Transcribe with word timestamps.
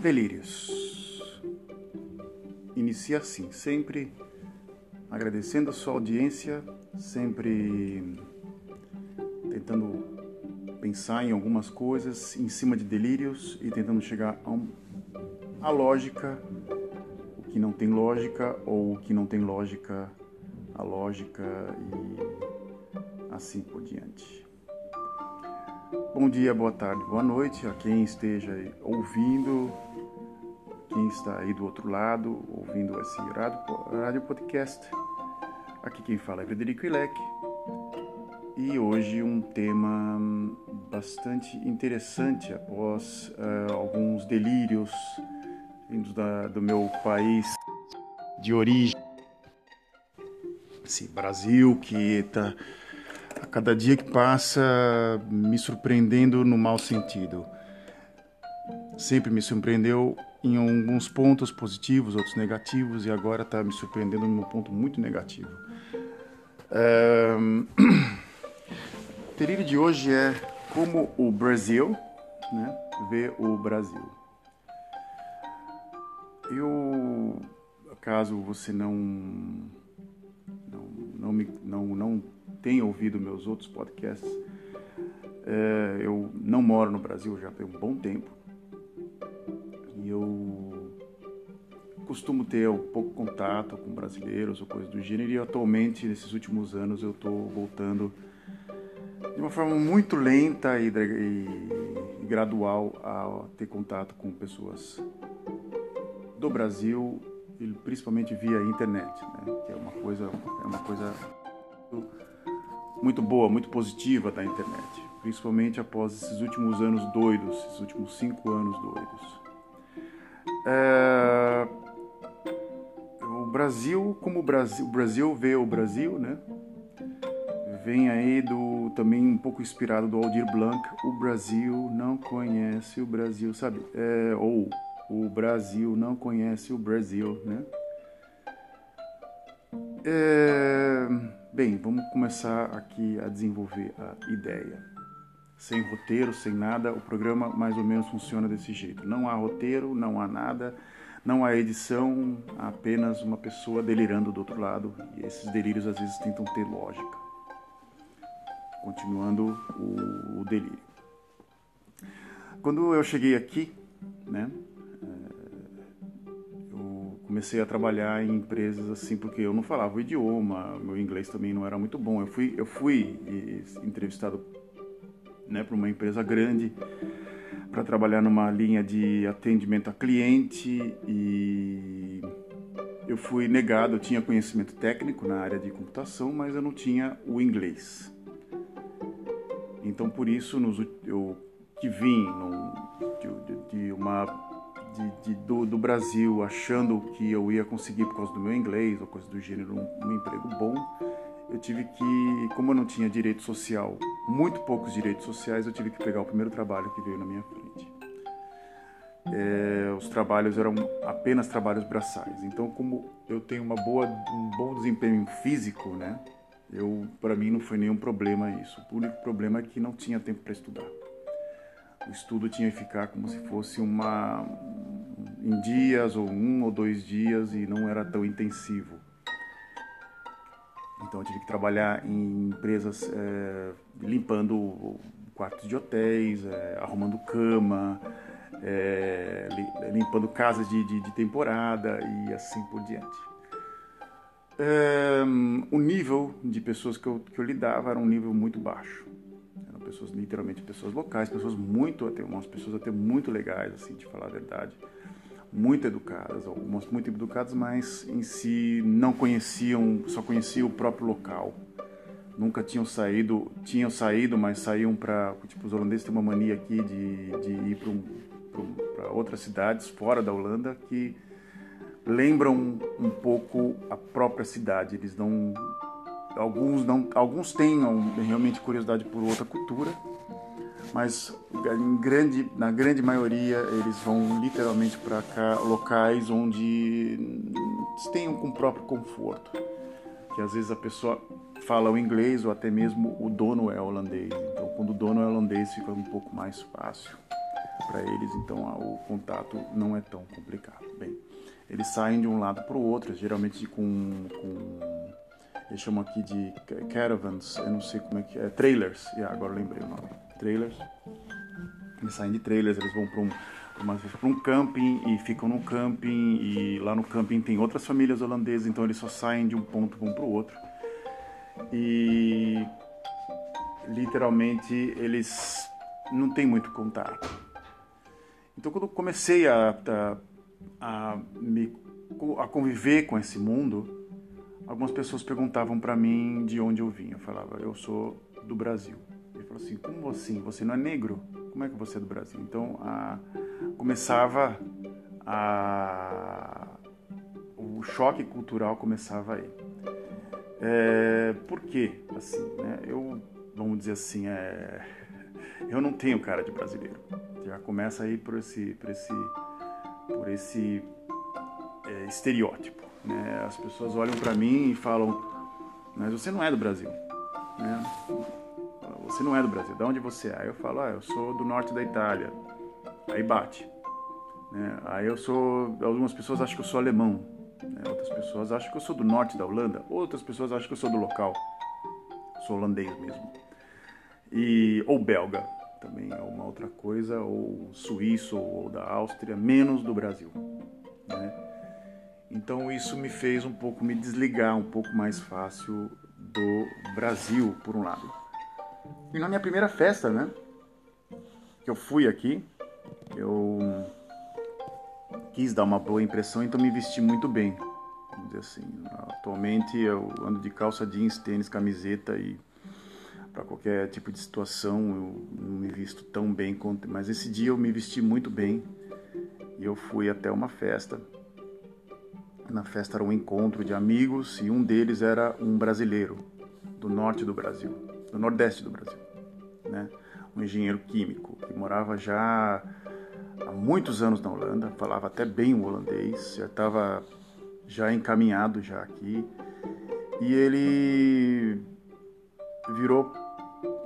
Delírios. 0.00 1.30
Inicia 2.74 3.18
assim, 3.18 3.52
sempre 3.52 4.10
agradecendo 5.10 5.68
a 5.68 5.74
sua 5.74 5.92
audiência, 5.92 6.64
sempre 6.98 8.18
tentando 9.50 10.02
pensar 10.80 11.22
em 11.22 11.32
algumas 11.32 11.68
coisas 11.68 12.34
em 12.36 12.48
cima 12.48 12.78
de 12.78 12.84
delírios 12.84 13.58
e 13.60 13.70
tentando 13.70 14.00
chegar 14.00 14.40
a, 14.42 14.50
um, 14.50 14.68
a 15.60 15.68
lógica, 15.68 16.42
o 17.36 17.42
que 17.42 17.58
não 17.58 17.70
tem 17.70 17.88
lógica 17.88 18.58
ou 18.64 18.94
o 18.94 18.98
que 19.00 19.12
não 19.12 19.26
tem 19.26 19.40
lógica, 19.40 20.10
a 20.74 20.82
lógica 20.82 21.44
e 21.78 23.34
assim 23.34 23.60
por 23.60 23.82
diante. 23.82 24.40
Bom 26.14 26.28
dia, 26.28 26.54
boa 26.54 26.72
tarde, 26.72 27.04
boa 27.04 27.22
noite 27.22 27.66
a 27.66 27.74
quem 27.74 28.02
esteja 28.02 28.52
ouvindo, 28.82 29.72
quem 30.92 31.06
está 31.06 31.38
aí 31.38 31.54
do 31.54 31.64
outro 31.64 31.88
lado, 31.88 32.44
ouvindo 32.48 33.00
esse 33.00 33.20
rádio, 33.20 34.20
podcast. 34.22 34.84
Aqui 35.82 36.02
quem 36.02 36.18
fala 36.18 36.42
é 36.42 36.46
Frederico 36.46 36.84
Ilec 36.84 37.14
e 38.56 38.78
hoje 38.78 39.22
um 39.22 39.40
tema 39.40 40.20
bastante 40.90 41.56
interessante 41.58 42.52
após 42.52 43.28
uh, 43.30 43.72
alguns 43.72 44.26
delírios 44.26 44.90
vindos 45.88 46.12
da, 46.12 46.48
do 46.48 46.60
meu 46.60 46.90
país 47.02 47.46
de 48.42 48.52
origem, 48.52 49.00
esse 50.84 51.08
Brasil 51.08 51.78
que 51.80 51.96
está 52.18 52.54
a 53.40 53.46
cada 53.46 53.74
dia 53.74 53.96
que 53.96 54.10
passa 54.10 54.60
me 55.30 55.56
surpreendendo 55.56 56.44
no 56.44 56.58
mau 56.58 56.78
sentido. 56.78 57.46
Sempre 58.98 59.30
me 59.30 59.40
surpreendeu 59.40 60.16
em 60.42 60.56
alguns 60.56 61.08
pontos 61.08 61.52
positivos, 61.52 62.16
outros 62.16 62.36
negativos, 62.36 63.04
e 63.04 63.10
agora 63.10 63.42
está 63.42 63.62
me 63.62 63.72
surpreendendo 63.72 64.26
num 64.26 64.42
ponto 64.42 64.72
muito 64.72 65.00
negativo. 65.00 65.50
É... 66.70 67.36
O 69.30 69.42
delírio 69.42 69.64
de 69.64 69.78
hoje 69.78 70.12
é 70.12 70.34
como 70.74 71.10
o 71.16 71.32
Brasil 71.32 71.96
né, 72.52 72.78
vê 73.08 73.32
o 73.38 73.56
Brasil. 73.56 74.02
Eu, 76.50 77.40
caso 78.00 78.36
você 78.40 78.72
não 78.72 78.92
não 80.70 80.84
não 81.18 81.32
me, 81.32 81.48
não, 81.64 81.86
não 81.86 82.22
tenha 82.60 82.84
ouvido 82.84 83.18
meus 83.18 83.46
outros 83.46 83.68
podcasts, 83.68 84.30
é, 85.46 85.98
eu 86.00 86.30
não 86.34 86.60
moro 86.60 86.90
no 86.90 86.98
Brasil 86.98 87.38
já 87.40 87.50
tem 87.50 87.64
um 87.64 87.70
bom 87.70 87.96
tempo 87.96 88.30
costumo 92.10 92.44
ter 92.44 92.68
pouco 92.92 93.10
contato 93.10 93.76
com 93.76 93.92
brasileiros 93.92 94.60
ou 94.60 94.66
coisas 94.66 94.90
do 94.90 95.00
gênero 95.00 95.30
e 95.30 95.38
atualmente 95.38 96.08
nesses 96.08 96.32
últimos 96.32 96.74
anos 96.74 97.04
eu 97.04 97.12
estou 97.12 97.46
voltando 97.50 98.12
de 99.32 99.40
uma 99.40 99.48
forma 99.48 99.76
muito 99.76 100.16
lenta 100.16 100.80
e, 100.80 100.88
e, 100.88 102.26
gradual 102.26 102.92
a 103.04 103.44
ter 103.56 103.66
contato 103.66 104.12
com 104.16 104.32
pessoas 104.32 105.00
do 106.36 106.50
Brasil 106.50 107.22
e 107.60 107.68
principalmente 107.68 108.34
via 108.34 108.60
internet, 108.60 109.22
né? 109.46 109.62
que 109.66 109.70
é 109.70 109.76
uma 109.76 109.92
coisa 109.92 110.24
é 110.24 110.66
uma 110.66 110.78
coisa 110.78 111.14
muito 113.00 113.22
boa, 113.22 113.48
muito 113.48 113.68
positiva 113.68 114.32
da 114.32 114.44
internet, 114.44 115.00
principalmente 115.22 115.78
após 115.78 116.12
esses 116.20 116.40
últimos 116.40 116.82
anos 116.82 117.04
doidos, 117.12 117.56
esses 117.66 117.78
últimos 117.78 118.18
cinco 118.18 118.50
anos 118.50 118.76
doidos. 118.80 119.40
É... 120.66 121.79
Brasil, 123.50 124.16
como 124.20 124.40
o 124.40 124.42
Brasil, 124.42 124.86
o 124.86 124.90
Brasil 124.90 125.34
vê 125.34 125.56
o 125.56 125.66
Brasil, 125.66 126.18
né? 126.18 126.38
Vem 127.84 128.08
aí 128.08 128.42
do 128.42 128.90
também 128.94 129.26
um 129.26 129.38
pouco 129.38 129.62
inspirado 129.62 130.06
do 130.06 130.18
Aldir 130.18 130.44
Blanc. 130.52 130.80
O 131.04 131.18
Brasil 131.18 131.90
não 131.92 132.16
conhece 132.16 133.00
o 133.00 133.06
Brasil, 133.06 133.52
sabe? 133.54 133.84
É, 133.94 134.34
ou 134.36 134.68
o 135.08 135.28
Brasil 135.28 135.96
não 135.96 136.14
conhece 136.14 136.72
o 136.72 136.78
Brasil, 136.78 137.42
né? 137.44 137.62
É... 140.04 141.08
Bem, 141.52 141.76
vamos 141.76 142.04
começar 142.10 142.66
aqui 142.66 143.18
a 143.20 143.28
desenvolver 143.28 143.92
a 143.98 144.32
ideia. 144.32 144.84
Sem 145.58 145.82
roteiro, 145.90 146.32
sem 146.32 146.54
nada, 146.54 146.92
o 146.92 147.00
programa 147.00 147.48
mais 147.48 147.76
ou 147.76 147.84
menos 147.84 148.06
funciona 148.08 148.48
desse 148.48 148.72
jeito. 148.72 149.06
Não 149.06 149.28
há 149.28 149.34
roteiro, 149.34 149.94
não 149.94 150.20
há 150.20 150.28
nada, 150.28 150.74
não 151.24 151.44
há 151.44 151.56
edição, 151.56 152.38
há 152.58 152.68
apenas 152.68 153.22
uma 153.22 153.36
pessoa 153.36 153.82
delirando 153.82 154.32
do 154.32 154.38
outro 154.38 154.58
lado. 154.58 154.94
E 155.16 155.26
esses 155.26 155.50
delírios 155.52 155.86
às 155.86 155.98
vezes 155.98 156.16
tentam 156.18 156.44
ter 156.46 156.64
lógica. 156.64 157.18
Continuando 158.82 159.58
o, 159.78 160.40
o 160.40 160.44
delírio. 160.44 160.78
Quando 162.62 162.94
eu 162.94 163.02
cheguei 163.02 163.34
aqui, 163.34 163.72
né, 164.26 164.50
comecei 167.30 167.60
a 167.60 167.64
trabalhar 167.64 168.24
em 168.24 168.34
empresas 168.34 168.90
assim 168.90 169.16
porque 169.16 169.40
eu 169.40 169.54
não 169.54 169.62
falava 169.62 169.94
o 169.94 170.00
idioma, 170.00 170.76
meu 170.80 170.98
inglês 170.98 171.28
também 171.28 171.54
não 171.54 171.64
era 171.64 171.78
muito 171.78 171.96
bom. 171.96 172.20
Eu 172.20 172.26
fui 172.26 172.54
eu 172.56 172.66
fui 172.66 173.20
entrevistado 173.84 174.44
né, 175.46 175.62
para 175.62 175.76
uma 175.76 175.88
empresa 175.88 176.24
grande 176.24 176.72
para 177.70 177.84
trabalhar 177.84 178.20
numa 178.20 178.50
linha 178.50 178.82
de 178.82 179.26
atendimento 179.26 179.88
a 179.88 179.92
cliente 179.92 180.94
e 181.06 182.20
eu 183.06 183.16
fui 183.16 183.48
negado, 183.48 183.96
eu 183.96 183.98
tinha 183.98 184.20
conhecimento 184.20 184.74
técnico 184.74 185.26
na 185.26 185.36
área 185.40 185.58
de 185.58 185.70
computação, 185.70 186.32
mas 186.32 186.54
eu 186.54 186.62
não 186.62 186.72
tinha 186.72 187.18
o 187.26 187.40
inglês. 187.40 188.12
Então 189.84 190.10
por 190.10 190.28
isso 190.28 190.60
nos, 190.60 190.84
eu 191.04 191.36
que 191.80 191.88
vim 191.88 192.26
de, 193.46 193.76
de 193.86 193.92
uma 193.92 194.26
de, 194.94 195.10
de, 195.22 195.34
do, 195.46 195.64
do, 195.64 195.78
Brasil 195.78 196.42
achando 196.42 197.00
que 197.12 197.30
eu 197.30 197.50
ia 197.50 197.64
conseguir 197.64 198.04
por 198.06 198.16
causa 198.16 198.32
do 198.32 198.40
meu 198.40 198.52
inglês 198.52 199.00
ou 199.00 199.06
coisa 199.06 199.28
do 199.28 199.40
gênero 199.40 199.74
um, 199.74 200.06
um, 200.06 200.12
emprego 200.12 200.48
bom, 200.58 200.74
eu 201.50 201.58
tive 201.58 201.84
que, 201.84 202.48
como 202.54 202.70
eu 202.72 202.74
não 202.74 202.84
tinha 202.84 203.08
direito 203.08 203.42
social, 203.42 203.98
muito 204.28 204.60
poucos 204.60 204.92
direitos 204.92 205.24
sociais, 205.24 205.66
eu 205.66 205.72
tive 205.72 205.90
que 205.90 206.02
pegar 206.02 206.20
o 206.20 206.24
primeiro 206.24 206.50
trabalho 206.50 206.90
que 206.90 207.00
veio 207.02 207.18
na 207.18 207.24
minha 207.24 207.42
frente. 207.42 207.92
É, 209.32 209.92
os 209.96 210.08
trabalhos 210.08 210.56
eram 210.58 210.74
apenas 211.04 211.46
trabalhos 211.46 211.84
braçais. 211.84 212.42
Então, 212.42 212.70
como 212.70 213.10
eu 213.28 213.40
tenho 213.40 213.62
uma 213.62 213.76
boa, 213.76 214.06
um 214.06 214.50
bom 214.56 214.74
desempenho 214.74 215.26
físico, 215.42 215.90
né? 215.90 216.18
Eu, 216.72 217.06
para 217.20 217.34
mim, 217.34 217.50
não 217.50 217.60
foi 217.60 217.76
nenhum 217.76 217.96
problema 217.96 218.50
isso. 218.60 218.80
O 218.90 218.96
único 218.96 219.20
problema 219.22 219.58
é 219.58 219.62
que 219.62 219.78
não 219.80 219.92
tinha 219.92 220.18
tempo 220.18 220.40
para 220.42 220.52
estudar 220.52 220.86
o 222.06 222.10
estudo 222.10 222.48
tinha 222.48 222.70
que 222.70 222.78
ficar 222.78 223.08
como 223.08 223.28
se 223.28 223.38
fosse 223.40 223.80
uma 223.80 224.46
em 225.42 225.60
dias 225.60 226.16
ou 226.16 226.28
um 226.28 226.62
ou 226.64 226.70
dois 226.70 227.06
dias 227.06 227.54
e 227.54 227.66
não 227.66 227.88
era 227.88 228.04
tão 228.04 228.24
intensivo. 228.24 228.99
Então 231.10 231.22
eu 231.22 231.26
tive 231.26 231.40
que 231.40 231.46
trabalhar 231.46 232.06
em 232.06 232.50
empresas 232.50 233.10
é, 233.12 233.72
limpando 234.00 234.96
quartos 235.34 235.68
de 235.68 235.74
hotéis, 235.74 236.46
é, 236.46 236.78
arrumando 236.80 237.18
cama, 237.24 238.00
é, 238.62 239.48
limpando 239.92 240.28
casas 240.28 240.68
de, 240.68 240.86
de, 240.86 241.00
de, 241.00 241.10
temporada 241.10 241.98
e 242.00 242.32
assim 242.32 242.62
por 242.66 242.84
diante. 242.84 243.18
o 245.72 245.78
nível 245.80 246.32
de 246.44 246.60
pessoas 246.60 246.96
que 246.96 247.08
eu, 247.08 247.18
que 247.18 247.40
eu 247.40 247.44
lidava 247.44 247.90
era 247.90 247.98
um 247.98 248.06
nível 248.06 248.32
muito 248.32 248.60
baixo 248.60 249.04
pessoas 249.90 250.10
literalmente 250.10 250.62
pessoas 250.62 250.92
locais, 250.92 251.28
pessoas 251.28 251.54
muito 251.54 252.06
até 252.06 252.22
umas 252.22 252.46
pessoas 252.46 252.76
até 252.76 252.92
muito 252.92 253.30
legais 253.30 253.74
assim, 253.74 253.94
de 253.94 254.06
falar 254.06 254.26
a 254.26 254.30
verdade, 254.30 254.76
muito 255.52 255.86
educadas, 255.86 256.46
algumas 256.46 256.86
muito 256.86 257.10
educadas, 257.10 257.52
mas 257.52 258.06
em 258.08 258.22
si 258.22 258.82
não 258.84 259.12
conheciam, 259.12 260.04
só 260.06 260.22
conheciam 260.22 260.68
o 260.68 260.70
próprio 260.70 261.06
local. 261.06 261.54
Nunca 262.38 262.62
tinham 262.62 262.84
saído, 262.84 263.50
tinham 263.64 263.90
saído, 263.90 264.38
mas 264.38 264.60
saíam 264.60 264.94
para, 264.94 265.34
tipo, 265.46 265.66
os 265.66 265.72
holandeses 265.72 266.04
têm 266.04 266.12
uma 266.12 266.22
mania 266.22 266.54
aqui 266.54 266.82
de, 266.82 267.30
de 267.40 267.52
ir 267.70 267.76
para 267.76 267.90
um, 267.90 268.02
outras 269.12 269.40
cidades 269.40 269.88
fora 269.88 270.22
da 270.22 270.32
Holanda 270.32 270.76
que 270.88 271.14
lembram 272.06 272.78
um 272.98 273.10
pouco 273.10 273.76
a 273.90 273.96
própria 273.96 274.44
cidade. 274.44 274.96
Eles 274.96 275.16
não 275.16 275.52
alguns 276.36 276.84
não, 276.84 277.08
alguns 277.14 277.52
tenham 277.52 278.14
realmente 278.14 278.60
curiosidade 278.60 279.04
por 279.04 279.22
outra 279.22 279.44
cultura, 279.44 279.90
mas 280.92 281.34
grande, 282.00 282.50
na 282.56 282.70
grande 282.70 283.02
maioria 283.02 283.58
eles 283.58 283.96
vão 283.98 284.40
literalmente 284.40 284.98
para 284.98 285.58
locais 285.60 286.30
onde 286.30 287.18
tenham 288.12 288.34
com 288.36 288.48
o 288.48 288.52
próprio 288.52 288.84
conforto, 288.84 289.50
que 290.34 290.40
às 290.40 290.52
vezes 290.52 290.70
a 290.70 290.76
pessoa 290.76 291.20
fala 291.66 291.90
o 291.90 291.98
inglês 291.98 292.44
ou 292.44 292.50
até 292.50 292.70
mesmo 292.70 293.16
o 293.20 293.28
dono 293.28 293.70
é 293.70 293.80
holandês. 293.80 294.32
Então, 294.52 294.68
quando 294.76 294.90
o 294.90 294.94
dono 294.94 295.20
é 295.20 295.26
holandês, 295.26 295.72
fica 295.74 295.90
um 295.90 296.02
pouco 296.04 296.34
mais 296.34 296.62
fácil 296.62 297.16
para 297.90 298.02
eles, 298.02 298.34
então 298.36 298.58
o 298.58 298.98
contato 299.06 299.58
não 299.74 299.96
é 299.96 300.00
tão 300.00 300.24
complicado. 300.34 300.84
Bem, 300.98 301.16
eles 301.68 301.86
saem 301.88 302.20
de 302.20 302.26
um 302.26 302.38
lado 302.38 302.62
para 302.62 302.76
o 302.76 302.82
outro, 302.82 303.14
geralmente 303.14 303.66
com, 303.66 304.26
com 304.40 304.80
eles 305.70 305.80
chamam 305.80 306.02
aqui 306.02 306.22
de 306.22 306.52
caravans, 306.88 307.56
eu 307.58 307.70
não 307.70 307.80
sei 307.80 308.00
como 308.00 308.18
é 308.18 308.22
que 308.22 308.38
é, 308.38 308.48
trailers, 308.48 309.04
yeah, 309.12 309.32
agora 309.32 309.54
lembrei 309.54 309.82
o 309.82 309.86
nome, 309.86 310.08
trailers. 310.40 310.74
Eles 312.00 312.14
saem 312.14 312.32
de 312.32 312.38
trailers, 312.38 312.78
eles 312.78 312.92
vão 312.94 313.06
para 313.06 313.20
um, 313.20 313.28
para 314.08 314.28
um 314.28 314.40
camping 314.40 315.02
e 315.06 315.18
ficam 315.18 315.48
no 315.48 315.60
camping 315.60 316.36
e 316.36 316.78
lá 316.78 316.94
no 316.94 317.04
camping 317.04 317.42
tem 317.42 317.58
outras 317.58 317.86
famílias 317.86 318.22
holandesas, 318.22 318.66
então 318.66 318.84
eles 318.84 318.96
só 318.96 319.06
saem 319.08 319.46
de 319.46 319.54
um 319.54 319.60
ponto 319.60 320.02
um 320.02 320.12
para 320.12 320.24
o 320.24 320.30
outro. 320.30 320.56
E 321.70 322.56
literalmente 323.88 324.74
eles 324.96 325.68
não 326.10 326.32
têm 326.32 326.46
muito 326.46 326.72
contato. 326.72 327.28
Então 328.56 328.72
quando 328.72 328.84
eu 328.84 328.88
comecei 328.88 329.46
a, 329.46 329.78
a, 329.86 330.16
a, 330.80 331.18
me, 331.38 331.76
a 332.38 332.48
conviver 332.48 333.02
com 333.02 333.18
esse 333.18 333.38
mundo, 333.38 334.08
algumas 334.66 334.90
pessoas 334.90 335.22
perguntavam 335.22 335.78
para 335.78 335.94
mim 335.94 336.46
de 336.46 336.58
onde 336.60 336.80
eu 336.80 336.88
vinha. 336.88 337.12
Eu 337.12 337.20
falava, 337.20 337.58
eu 337.60 337.74
sou 337.74 338.22
do 338.46 338.56
Brasil. 338.56 338.96
Falou 339.50 339.64
assim, 339.64 339.76
como 339.76 340.08
assim? 340.08 340.40
Você 340.42 340.64
não 340.64 340.74
é 340.74 340.76
negro? 340.76 341.20
Como 341.50 341.64
é 341.64 341.68
que 341.68 341.74
você 341.74 341.96
é 341.96 342.00
do 342.00 342.06
Brasil? 342.06 342.40
Então 342.40 342.78
a, 342.80 343.18
começava 343.76 344.56
a, 345.26 346.68
o 347.56 347.82
choque 347.82 348.22
cultural 348.22 348.76
começava 348.76 349.34
aí. 349.34 349.50
É, 350.60 351.32
por 351.48 351.60
quê? 351.62 352.00
Assim, 352.16 352.48
né? 352.58 352.78
Eu, 352.86 353.20
vamos 353.56 353.78
dizer 353.78 353.92
assim, 353.92 354.28
é, 354.28 354.86
eu 355.68 355.80
não 355.80 355.94
tenho 355.94 356.20
cara 356.20 356.44
de 356.44 356.52
brasileiro. 356.52 357.00
Já 357.44 357.58
começa 357.58 358.04
aí 358.04 358.16
por 358.16 358.38
esse, 358.38 358.74
por 358.74 358.90
esse, 358.90 359.12
por 360.06 360.28
esse 360.28 360.80
é, 361.88 362.04
estereótipo. 362.06 362.84
Né? 363.04 363.44
As 363.44 363.56
pessoas 363.56 363.96
olham 363.96 364.14
para 364.14 364.32
mim 364.32 364.70
e 364.70 364.74
falam, 364.76 365.20
mas 365.96 366.12
você 366.12 366.30
não 366.30 366.40
é 366.40 366.52
do 366.52 366.56
Brasil. 366.56 366.88
Né? 367.58 368.39
Você 369.10 369.24
não 369.24 369.34
é 369.34 369.42
do 369.42 369.48
Brasil. 369.48 369.74
De 369.74 369.82
onde 369.82 369.98
você 369.98 370.28
é? 370.28 370.42
Aí 370.42 370.46
eu 370.46 370.54
falo, 370.54 370.80
ah, 370.80 370.90
eu 370.90 371.02
sou 371.02 371.36
do 371.36 371.44
norte 371.44 371.74
da 371.74 371.82
Itália. 371.82 372.32
Aí 373.12 373.22
bate. 373.24 373.68
Né? 374.52 374.78
Aí 374.84 375.06
eu 375.06 375.16
sou. 375.16 375.76
Algumas 375.82 376.12
pessoas 376.12 376.40
acham 376.40 376.54
que 376.54 376.62
eu 376.62 376.66
sou 376.66 376.78
alemão. 376.78 377.24
Né? 377.60 377.82
Outras 377.88 378.08
pessoas 378.08 378.52
acham 378.52 378.70
que 378.70 378.76
eu 378.76 378.80
sou 378.80 378.94
do 378.94 379.02
norte 379.02 379.36
da 379.36 379.44
Holanda. 379.44 379.84
Outras 379.90 380.22
pessoas 380.22 380.52
acham 380.52 380.68
que 380.68 380.74
eu 380.74 380.76
sou 380.76 380.90
do 380.90 380.96
local. 380.96 381.32
Sou 382.46 382.56
holandês 382.56 382.96
mesmo. 383.00 383.32
E, 384.30 384.84
ou 384.86 384.96
belga 384.96 385.44
também 385.80 386.12
é 386.12 386.22
uma 386.22 386.44
outra 386.44 386.68
coisa, 386.68 387.20
ou 387.20 387.70
suíço, 387.72 388.38
ou 388.38 388.70
da 388.70 388.84
Áustria, 388.84 389.36
menos 389.36 389.82
do 389.82 389.92
Brasil. 389.92 390.30
Né? 391.08 391.34
Então 392.30 392.70
isso 392.70 392.96
me 392.96 393.08
fez 393.08 393.44
um 393.44 393.52
pouco 393.52 393.84
me 393.84 393.94
desligar 393.94 394.56
um 394.56 394.70
pouco 394.70 394.90
mais 394.94 395.18
fácil 395.18 395.90
do 396.16 396.94
Brasil, 396.94 397.56
por 397.64 397.74
um 397.74 397.82
lado. 397.82 398.19
E 399.12 399.18
na 399.18 399.28
minha 399.28 399.40
primeira 399.40 399.68
festa, 399.68 400.08
né, 400.10 400.30
que 401.64 401.70
eu 401.70 401.74
fui 401.74 402.06
aqui, 402.06 402.44
eu 403.16 403.58
quis 405.32 405.52
dar 405.52 405.64
uma 405.64 405.78
boa 405.78 406.02
impressão, 406.02 406.42
então 406.42 406.60
me 406.60 406.70
vesti 406.70 407.00
muito 407.00 407.28
bem. 407.28 407.56
Vamos 408.10 408.26
dizer 408.26 408.38
assim. 408.38 408.84
Atualmente 408.86 409.78
eu 409.78 410.12
ando 410.22 410.40
de 410.40 410.50
calça 410.50 410.86
jeans, 410.86 411.18
tênis, 411.18 411.48
camiseta 411.48 412.16
e 412.16 412.38
para 413.32 413.44
qualquer 413.44 413.88
tipo 413.88 414.10
de 414.10 414.18
situação 414.18 414.80
eu 414.80 415.28
não 415.40 415.58
me 415.58 415.68
visto 415.68 416.02
tão 416.04 416.32
bem 416.32 416.54
quanto, 416.54 416.88
mas 416.90 417.08
esse 417.08 417.30
dia 417.30 417.48
eu 417.48 417.56
me 417.56 417.70
vesti 417.70 418.02
muito 418.02 418.28
bem 418.28 418.62
e 419.58 419.64
eu 419.64 419.76
fui 419.76 420.10
até 420.10 420.30
uma 420.30 420.48
festa 420.48 421.00
na 422.50 422.64
festa 422.64 422.96
era 422.96 423.04
um 423.04 423.12
encontro 423.12 423.64
de 423.64 423.72
amigos 423.72 424.40
e 424.40 424.50
um 424.50 424.62
deles 424.62 425.02
era 425.02 425.36
um 425.40 425.56
brasileiro 425.56 426.18
do 426.78 426.88
norte 426.88 427.24
do 427.24 427.32
Brasil, 427.32 427.72
do 428.10 428.18
nordeste 428.18 428.62
do 428.62 428.70
Brasil, 428.70 428.98
né? 429.64 429.88
Um 430.36 430.42
engenheiro 430.42 430.78
químico 430.78 431.36
que 431.36 431.52
morava 431.52 431.96
já 431.96 432.62
há 433.46 433.52
muitos 433.52 434.02
anos 434.02 434.20
na 434.20 434.30
Holanda, 434.30 434.70
falava 434.78 435.08
até 435.08 435.24
bem 435.24 435.54
o 435.54 435.64
holandês, 435.64 436.36
já 436.36 436.46
estava 436.46 437.02
já 437.66 437.92
encaminhado 437.92 438.62
já 438.62 438.80
aqui. 438.80 439.24
E 440.20 440.32
ele 440.32 441.62
virou 442.74 443.12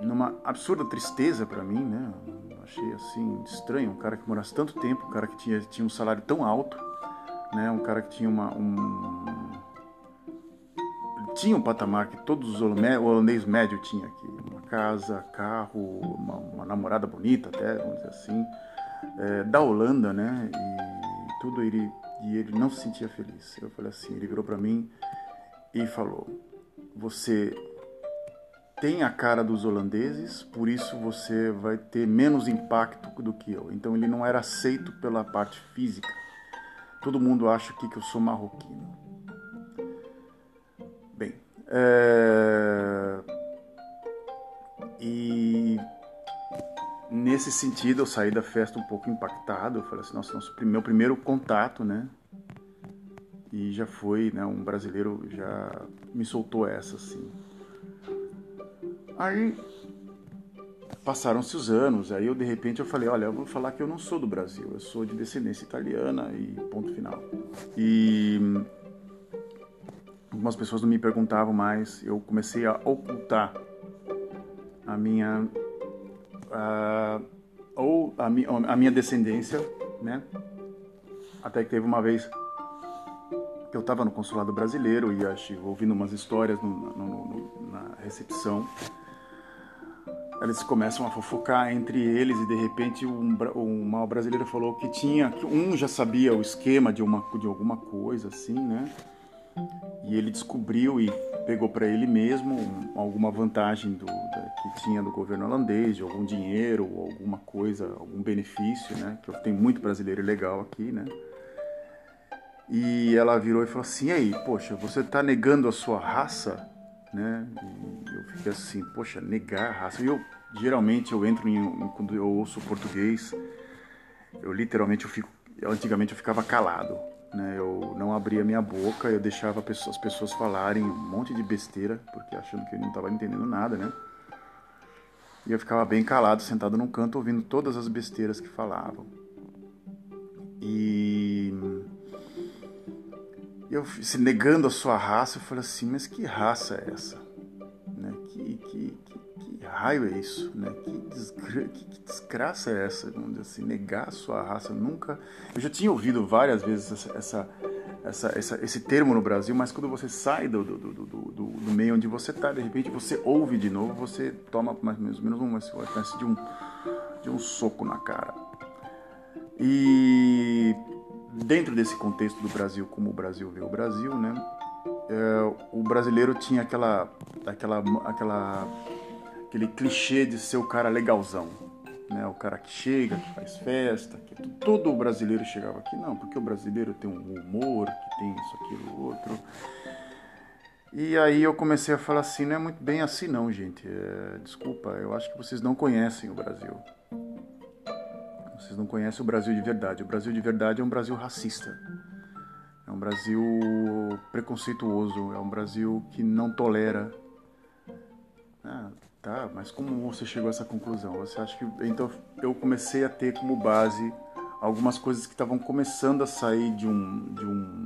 numa 0.00 0.35
absurda 0.44 0.85
tristeza 0.85 1.47
para 1.47 1.62
mim, 1.62 1.85
né? 1.85 2.12
Achei 2.62 2.93
assim 2.93 3.43
estranho, 3.44 3.91
um 3.91 3.97
cara 3.97 4.17
que 4.17 4.29
morasse 4.29 4.55
tanto 4.55 4.75
tempo, 4.81 5.06
um 5.06 5.11
cara 5.11 5.27
que 5.27 5.37
tinha, 5.37 5.61
tinha 5.61 5.85
um 5.85 5.91
salário 5.91 6.23
tão 6.23 6.44
alto 6.44 6.77
né? 7.55 7.70
Um 7.70 7.79
cara 7.79 8.03
que 8.03 8.17
tinha 8.17 8.29
uma, 8.29 8.53
um 8.53 9.25
tinha 11.35 11.57
um 11.57 11.63
patamar 11.63 12.09
que 12.09 12.17
todos 12.25 12.55
os 12.55 12.63
holandês 12.63 13.45
médio 13.45 13.81
tinha 13.83 14.07
aqui, 14.07 14.27
uma 14.51 14.61
casa, 14.63 15.25
carro, 15.33 16.01
uma, 16.01 16.37
uma 16.37 16.65
namorada 16.65 17.07
bonita 17.07 17.49
até, 17.49 17.77
vamos 17.77 17.97
dizer 17.97 18.09
assim, 18.09 18.45
é, 19.19 19.45
da 19.45 19.61
Holanda, 19.61 20.13
né? 20.13 20.51
E 20.53 21.41
tudo 21.41 21.63
ele 21.63 21.91
e 22.23 22.39
ele 22.39 22.59
não 22.59 22.71
se 22.71 22.81
sentia 22.81 23.09
feliz. 23.09 23.59
Eu 23.61 23.69
falei 23.71 23.91
assim, 23.91 24.15
ele 24.15 24.27
virou 24.27 24.43
para 24.43 24.57
mim 24.57 24.91
e 25.75 25.87
falou: 25.87 26.27
"Você 26.97 27.55
tem 28.81 29.03
a 29.03 29.11
cara 29.11 29.45
dos 29.45 29.65
holandeses, 29.65 30.43
por 30.43 30.69
isso 30.69 30.97
você 30.99 31.51
vai 31.51 31.77
ter 31.77 32.07
menos 32.07 32.49
impacto 32.49 33.11
do 33.23 33.33
que 33.33 33.53
eu". 33.53 33.71
Então 33.73 33.95
ele 33.95 34.09
não 34.09 34.25
era 34.25 34.39
aceito 34.39 34.93
pela 35.01 35.23
parte 35.23 35.61
física 35.75 36.09
Todo 37.05 37.21
mundo 37.21 37.51
acha 37.51 37.71
aqui 37.75 37.87
que 37.87 37.99
eu 37.99 38.03
sou 38.03 38.19
marroquino. 38.19 39.04
É... 41.76 43.19
e 45.00 45.76
nesse 47.11 47.50
sentido 47.50 48.03
eu 48.03 48.06
saí 48.06 48.31
da 48.31 48.43
festa 48.43 48.79
um 48.79 48.82
pouco 48.85 49.11
impactado. 49.11 49.81
Eu 49.81 49.82
falei 49.82 50.00
assim, 50.00 50.15
nossa, 50.15 50.35
nosso, 50.35 50.55
meu 50.62 50.81
primeiro 50.81 51.17
contato, 51.17 51.85
né? 51.85 52.09
E 53.53 53.73
já 53.73 53.87
foi, 53.87 54.31
né? 54.32 54.44
Um 54.47 54.62
brasileiro 54.62 55.25
já 55.31 55.82
me 56.15 56.25
soltou 56.25 56.67
essa, 56.67 56.94
assim. 56.94 57.29
Aí 59.19 59.56
passaram-se 61.05 61.56
os 61.56 61.70
anos, 61.70 62.11
aí 62.11 62.27
eu 62.27 62.35
de 62.35 62.44
repente 62.44 62.81
eu 62.81 62.87
falei, 62.87 63.08
olha, 63.08 63.27
eu 63.27 63.32
vou 63.32 63.46
falar 63.46 63.72
que 63.72 63.82
eu 63.82 63.87
não 63.87 63.99
sou 63.99 64.19
do 64.19 64.27
Brasil, 64.27 64.70
eu 64.72 64.81
sou 64.81 65.05
de 65.05 65.15
descendência 65.15 65.65
italiana 65.65 66.32
e 66.32 66.55
ponto 66.70 66.94
final. 66.94 67.22
E 67.77 68.41
algumas 70.44 70.56
pessoas 70.56 70.82
não 70.82 70.89
me 70.91 70.98
perguntavam 70.98 71.55
mais, 71.55 72.05
eu 72.05 72.20
comecei 72.20 72.67
a 72.67 72.79
ocultar 72.84 73.55
a 74.86 74.94
minha 74.94 75.48
a, 76.53 77.19
ou 77.74 78.13
a, 78.19 78.29
mi, 78.29 78.44
a 78.46 78.77
minha 78.77 78.91
descendência, 78.91 79.58
né? 80.03 80.22
Até 81.43 81.65
que 81.65 81.70
teve 81.70 81.86
uma 81.86 82.03
vez 82.03 82.29
que 83.70 83.74
eu 83.74 83.81
estava 83.81 84.05
no 84.05 84.10
consulado 84.10 84.53
brasileiro 84.53 85.15
e 85.15 85.24
acho, 85.24 85.58
ouvindo 85.65 85.94
umas 85.94 86.13
histórias 86.13 86.60
no, 86.60 86.69
no, 86.69 87.06
no, 87.06 87.72
na 87.72 87.94
recepção 88.03 88.69
eles 90.43 90.63
começam 90.63 91.06
a 91.06 91.10
fofocar 91.10 91.72
entre 91.72 91.98
eles 91.98 92.39
e 92.39 92.46
de 92.46 92.55
repente 92.55 93.06
um, 93.06 93.34
um 93.56 94.06
brasileiro 94.06 94.44
falou 94.44 94.74
que 94.74 94.89
tinha 94.89 95.31
que 95.31 95.46
um 95.46 95.74
já 95.74 95.89
sabia 95.89 96.34
o 96.34 96.43
esquema 96.43 96.93
de 96.93 97.03
uma 97.03 97.24
de 97.39 97.46
alguma 97.46 97.79
coisa 97.79 98.29
assim, 98.29 98.53
né? 98.53 98.93
E 100.05 100.15
ele 100.17 100.31
descobriu 100.31 101.01
e 101.01 101.11
pegou 101.46 101.69
para 101.69 101.87
ele 101.87 102.06
mesmo 102.06 102.56
alguma 102.94 103.31
vantagem 103.31 103.93
do, 103.93 104.06
da, 104.06 104.55
que 104.63 104.82
tinha 104.82 105.03
do 105.03 105.11
governo 105.11 105.46
holandês, 105.46 105.96
de 105.96 106.03
algum 106.03 106.25
dinheiro 106.25 106.84
alguma 106.84 107.39
coisa, 107.39 107.87
algum 107.87 108.23
benefício, 108.23 108.96
né? 108.99 109.19
Que 109.23 109.32
tem 109.43 109.53
muito 109.53 109.81
brasileiro 109.81 110.23
legal 110.23 110.61
aqui, 110.61 110.91
né? 110.91 111.05
E 112.69 113.15
ela 113.17 113.39
virou 113.39 113.63
e 113.63 113.67
falou 113.67 113.82
assim: 113.82 114.11
"Aí, 114.11 114.34
poxa, 114.44 114.75
você 114.75 115.01
está 115.01 115.23
negando 115.23 115.69
a 115.69 115.73
sua 115.73 115.99
raça?" 115.99 116.70
né? 117.15 117.46
E 118.11 118.15
eu 118.15 118.25
fiquei 118.25 118.53
assim, 118.53 118.84
poxa, 118.93 119.20
negar 119.20 119.69
a 119.69 119.73
raça. 119.73 120.03
E 120.03 120.06
eu 120.06 120.20
geralmente 120.61 121.13
eu 121.13 121.25
entro 121.25 121.49
em 121.49 121.89
quando 121.96 122.15
eu 122.15 122.29
ouço 122.29 122.61
português, 122.61 123.32
eu 124.43 124.53
literalmente 124.53 125.05
eu 125.05 125.11
fico, 125.11 125.29
antigamente 125.65 126.13
eu 126.13 126.17
ficava 126.17 126.43
calado, 126.43 126.99
né? 127.34 127.55
Eu 127.58 127.94
não 127.98 128.14
abria 128.14 128.44
minha 128.44 128.62
boca, 128.62 129.08
eu 129.08 129.20
deixava 129.20 129.60
as 129.69 129.98
pessoas 129.98 130.32
falarem 130.32 130.82
um 130.82 130.94
monte 130.94 131.34
de 131.34 131.43
besteira, 131.43 132.00
porque 132.12 132.36
achando 132.36 132.64
que 132.67 132.76
eu 132.76 132.81
não 132.81 132.88
estava 132.88 133.10
entendendo 133.10 133.44
nada, 133.44 133.76
né? 133.76 133.93
E 135.46 135.53
eu 135.53 135.58
ficava 135.58 135.84
bem 135.84 136.03
calado, 136.03 136.43
sentado 136.43 136.76
num 136.76 136.86
canto, 136.86 137.17
ouvindo 137.17 137.43
todas 137.43 137.76
as 137.76 137.88
besteiras 137.88 138.41
que 138.41 138.48
falavam. 138.48 139.06
E 140.60 141.53
eu 143.70 143.84
se 143.84 144.17
negando 144.17 144.67
a 144.67 144.70
sua 144.70 144.96
raça, 144.96 145.38
eu 145.38 145.43
falei 145.43 145.60
assim, 145.60 145.86
mas 145.86 146.06
que 146.06 146.24
raça 146.24 146.76
é 146.76 146.93
essa? 146.93 147.24
Raio 149.84 150.06
é 150.06 150.19
isso? 150.19 150.50
Né? 150.55 150.70
Que, 150.82 150.91
desgra... 150.91 151.69
que, 151.69 152.00
desgraça 152.00 152.70
é 152.70 152.86
essa? 152.86 153.12
Assim, 153.41 153.64
negar 153.64 154.08
a 154.08 154.10
sua 154.10 154.43
raça. 154.43 154.72
Nunca. 154.72 155.19
Eu 155.55 155.60
já 155.60 155.69
tinha 155.69 155.93
ouvido 155.93 156.26
várias 156.26 156.62
vezes 156.62 156.91
essa, 156.91 157.19
essa, 157.19 157.48
essa, 158.03 158.38
essa 158.38 158.64
esse 158.64 158.81
termo 158.81 159.12
no 159.14 159.20
Brasil, 159.20 159.55
mas 159.55 159.70
quando 159.70 159.88
você 159.88 160.08
sai 160.08 160.48
do, 160.48 160.64
do, 160.64 160.79
do, 160.79 160.93
do, 161.06 161.22
do 161.32 161.72
meio 161.72 161.94
onde 161.94 162.06
você 162.06 162.31
está, 162.31 162.50
de 162.53 162.62
repente 162.62 162.91
você 162.91 163.20
ouve 163.24 163.58
de 163.58 163.69
novo, 163.69 163.93
você 163.94 164.31
toma 164.50 164.76
mais 164.81 164.98
ou 165.19 165.22
menos 165.22 165.41
uma 165.41 165.58
espécie 165.58 166.17
de 166.17 166.24
um, 166.24 166.34
de 167.22 167.29
um 167.29 167.38
soco 167.38 167.84
na 167.84 167.98
cara. 167.98 168.34
E 169.60 170.74
dentro 171.44 171.74
desse 171.74 171.94
contexto 171.96 172.41
do 172.41 172.48
Brasil, 172.48 172.86
como 172.86 173.10
o 173.10 173.12
Brasil 173.12 173.50
vê 173.50 173.60
o 173.60 173.69
Brasil, 173.69 174.14
né? 174.17 174.34
É, 175.08 175.55
o 175.70 175.82
brasileiro 175.82 176.34
tinha 176.34 176.62
aquela, 176.62 177.12
aquela, 177.46 177.82
aquela, 178.06 178.67
aquele 179.55 179.69
clichê 179.69 180.27
de 180.27 180.37
ser 180.37 180.56
o 180.56 180.67
cara 180.67 180.89
legalzão, 180.89 181.49
né? 182.11 182.27
O 182.27 182.34
cara 182.34 182.58
que 182.58 182.69
chega, 182.69 183.17
que 183.17 183.34
faz 183.34 183.56
festa, 183.58 184.19
que 184.19 184.49
todo 184.58 184.93
brasileiro 184.93 185.44
chegava 185.44 185.79
aqui, 185.79 185.94
não, 185.94 186.17
porque 186.17 186.37
o 186.37 186.41
brasileiro 186.41 186.93
tem 186.93 187.08
um 187.08 187.41
humor, 187.41 187.87
que 187.87 188.19
tem 188.19 188.34
isso, 188.34 188.56
aquilo, 188.56 189.05
outro. 189.05 189.39
E 190.93 191.17
aí 191.17 191.41
eu 191.41 191.55
comecei 191.55 191.94
a 191.94 191.99
falar 191.99 192.20
assim, 192.20 192.44
não 192.44 192.56
é 192.56 192.58
muito 192.58 192.82
bem 192.82 193.01
assim 193.01 193.29
não, 193.29 193.51
gente. 193.53 193.87
É, 193.87 194.39
desculpa, 194.39 194.91
eu 194.91 195.15
acho 195.15 195.31
que 195.31 195.39
vocês 195.39 195.61
não 195.61 195.75
conhecem 195.75 196.31
o 196.31 196.34
Brasil. 196.34 196.77
Vocês 198.58 198.77
não 198.77 198.87
conhecem 198.87 199.23
o 199.23 199.25
Brasil 199.25 199.55
de 199.55 199.61
verdade. 199.61 200.03
O 200.03 200.06
Brasil 200.06 200.32
de 200.32 200.41
verdade 200.41 200.81
é 200.81 200.84
um 200.84 200.89
Brasil 200.89 201.15
racista. 201.15 201.77
É 202.87 202.91
um 202.91 202.99
Brasil 202.99 203.41
preconceituoso. 204.32 205.32
É 205.32 205.39
um 205.39 205.49
Brasil 205.49 206.05
que 206.13 206.23
não 206.23 206.55
tolera. 206.55 207.13
Ah, 208.65 208.91
tá, 209.25 209.51
mas 209.53 209.71
como 209.71 210.09
você 210.09 210.25
chegou 210.25 210.49
a 210.49 210.51
essa 210.51 210.65
conclusão? 210.65 211.15
Você 211.15 211.41
acha 211.41 211.57
que. 211.57 211.65
Então 211.87 212.11
eu 212.43 212.55
comecei 212.55 213.05
a 213.05 213.09
ter 213.09 213.33
como 213.35 213.57
base 213.57 214.13
algumas 214.61 214.99
coisas 214.99 215.27
que 215.27 215.33
estavam 215.33 215.59
começando 215.59 216.23
a 216.23 216.27
sair 216.27 216.75
de 216.77 216.87
um. 216.87 217.35
de 217.35 217.45
um. 217.45 217.85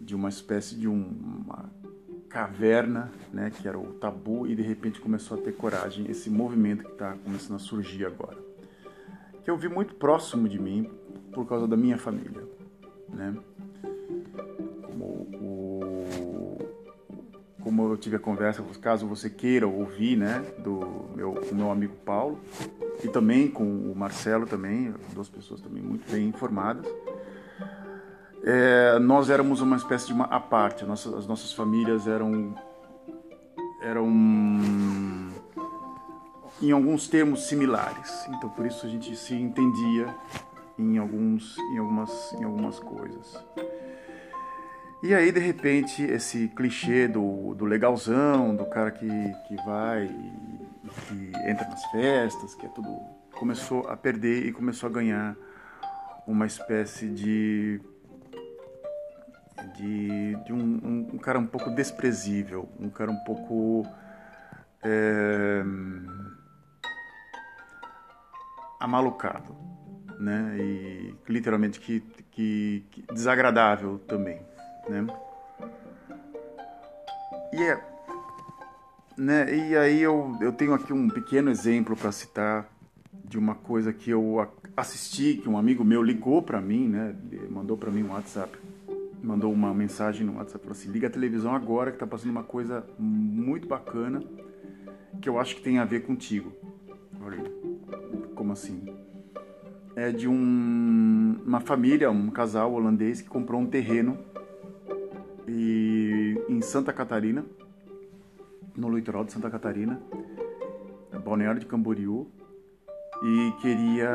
de 0.00 0.14
uma 0.14 0.28
espécie 0.28 0.76
de 0.76 0.88
um, 0.88 1.42
uma 1.44 1.64
caverna, 2.28 3.12
né, 3.30 3.50
que 3.50 3.68
era 3.68 3.78
o 3.78 3.92
tabu, 3.94 4.46
e 4.46 4.56
de 4.56 4.62
repente 4.62 4.98
começou 5.00 5.38
a 5.38 5.42
ter 5.42 5.52
coragem, 5.52 6.10
esse 6.10 6.30
movimento 6.30 6.82
que 6.84 6.92
está 6.92 7.14
começando 7.22 7.56
a 7.56 7.58
surgir 7.58 8.06
agora 8.06 8.52
que 9.42 9.50
eu 9.50 9.56
vi 9.56 9.68
muito 9.68 9.94
próximo 9.94 10.48
de 10.48 10.58
mim 10.58 10.90
por 11.32 11.46
causa 11.46 11.66
da 11.66 11.76
minha 11.76 11.98
família, 11.98 12.46
né? 13.08 13.36
Como 17.62 17.88
eu 17.88 17.96
tive 17.96 18.16
a 18.16 18.18
conversa, 18.18 18.62
caso 18.80 19.06
você 19.06 19.30
queira 19.30 19.66
ouvir, 19.66 20.16
né, 20.16 20.44
do 20.58 21.06
meu, 21.14 21.34
com 21.34 21.54
meu 21.54 21.70
amigo 21.70 21.94
Paulo 22.04 22.38
e 23.02 23.08
também 23.08 23.48
com 23.48 23.64
o 23.64 23.94
Marcelo 23.96 24.46
também, 24.46 24.94
duas 25.14 25.28
pessoas 25.28 25.60
também 25.60 25.82
muito 25.82 26.10
bem 26.10 26.28
informadas. 26.28 26.86
É, 28.44 28.98
nós 28.98 29.30
éramos 29.30 29.60
uma 29.60 29.76
espécie 29.76 30.08
de 30.08 30.12
uma 30.12 30.24
a 30.24 30.40
parte, 30.40 30.84
as 30.84 31.26
nossas 31.26 31.52
famílias 31.52 32.08
eram 32.08 32.54
eram 33.80 34.08
em 36.60 36.70
alguns 36.72 37.08
termos 37.08 37.46
similares. 37.46 38.26
Então 38.28 38.50
por 38.50 38.66
isso 38.66 38.84
a 38.84 38.88
gente 38.88 39.14
se 39.16 39.34
entendia 39.34 40.12
em 40.76 40.98
alguns 40.98 41.56
em 41.72 41.78
algumas 41.78 42.32
em 42.32 42.44
algumas 42.44 42.78
coisas. 42.80 43.44
E 45.02 45.14
aí 45.14 45.32
de 45.32 45.40
repente 45.40 46.02
esse 46.02 46.48
clichê 46.48 47.08
do, 47.08 47.54
do 47.54 47.64
legalzão, 47.64 48.54
do 48.54 48.64
cara 48.66 48.90
que, 48.90 49.08
que 49.48 49.56
vai 49.64 50.04
e 50.04 50.88
que 50.88 51.32
entra 51.50 51.68
nas 51.68 51.84
festas, 51.86 52.54
que 52.54 52.66
é 52.66 52.68
tudo 52.68 52.88
começou 53.32 53.88
a 53.88 53.96
perder 53.96 54.46
e 54.46 54.52
começou 54.52 54.88
a 54.88 54.92
ganhar 54.92 55.36
uma 56.26 56.46
espécie 56.46 57.08
de 57.08 57.80
de, 59.76 60.36
de 60.44 60.52
um, 60.52 61.08
um, 61.14 61.18
cara 61.18 61.38
um 61.38 61.46
pouco 61.46 61.70
desprezível, 61.70 62.68
um 62.78 62.88
cara 62.88 63.10
um 63.10 63.24
pouco 63.24 63.86
é, 64.82 65.62
amalucado, 68.80 69.56
né? 70.18 70.56
E 70.58 71.14
literalmente 71.28 71.80
que, 71.80 72.00
que, 72.30 72.84
que 72.90 73.04
desagradável 73.12 73.98
também, 74.00 74.40
né? 74.88 75.06
E 77.52 77.62
é, 77.62 77.80
né? 79.16 79.54
E 79.54 79.76
aí 79.76 80.00
eu, 80.00 80.36
eu 80.40 80.52
tenho 80.52 80.74
aqui 80.74 80.92
um 80.92 81.08
pequeno 81.08 81.50
exemplo 81.50 81.96
para 81.96 82.10
citar 82.12 82.68
de 83.24 83.38
uma 83.38 83.54
coisa 83.54 83.92
que 83.92 84.10
eu 84.10 84.48
assisti, 84.76 85.38
que 85.42 85.48
um 85.48 85.56
amigo 85.56 85.84
meu 85.84 86.02
ligou 86.02 86.42
para 86.42 86.60
mim, 86.60 86.88
né? 86.88 87.14
Mandou 87.50 87.76
para 87.76 87.90
mim 87.90 88.02
um 88.02 88.12
WhatsApp, 88.12 88.58
mandou 89.22 89.52
uma 89.52 89.72
mensagem 89.74 90.26
no 90.26 90.36
WhatsApp, 90.36 90.64
falou 90.64 90.72
assim: 90.72 90.90
liga 90.90 91.06
a 91.06 91.10
televisão 91.10 91.54
agora 91.54 91.92
que 91.92 91.98
tá 91.98 92.06
passando 92.06 92.30
uma 92.30 92.42
coisa 92.42 92.84
muito 92.98 93.68
bacana 93.68 94.22
que 95.20 95.28
eu 95.28 95.38
acho 95.38 95.56
que 95.56 95.62
tem 95.62 95.78
a 95.78 95.84
ver 95.84 96.00
contigo. 96.00 96.52
Olha 97.24 97.38
como 98.34 98.52
assim? 98.52 98.82
É 99.94 100.10
de 100.10 100.26
um, 100.26 101.36
uma 101.46 101.60
família, 101.60 102.10
um 102.10 102.30
casal 102.30 102.72
holandês 102.72 103.20
que 103.20 103.28
comprou 103.28 103.60
um 103.60 103.66
terreno 103.66 104.18
Santa 106.62 106.92
Catarina, 106.92 107.44
no 108.76 108.88
litoral 108.94 109.24
de 109.24 109.32
Santa 109.32 109.50
Catarina, 109.50 110.00
Balneário 111.24 111.60
de 111.60 111.66
Camboriú, 111.66 112.30
e 113.22 113.52
queria 113.60 114.10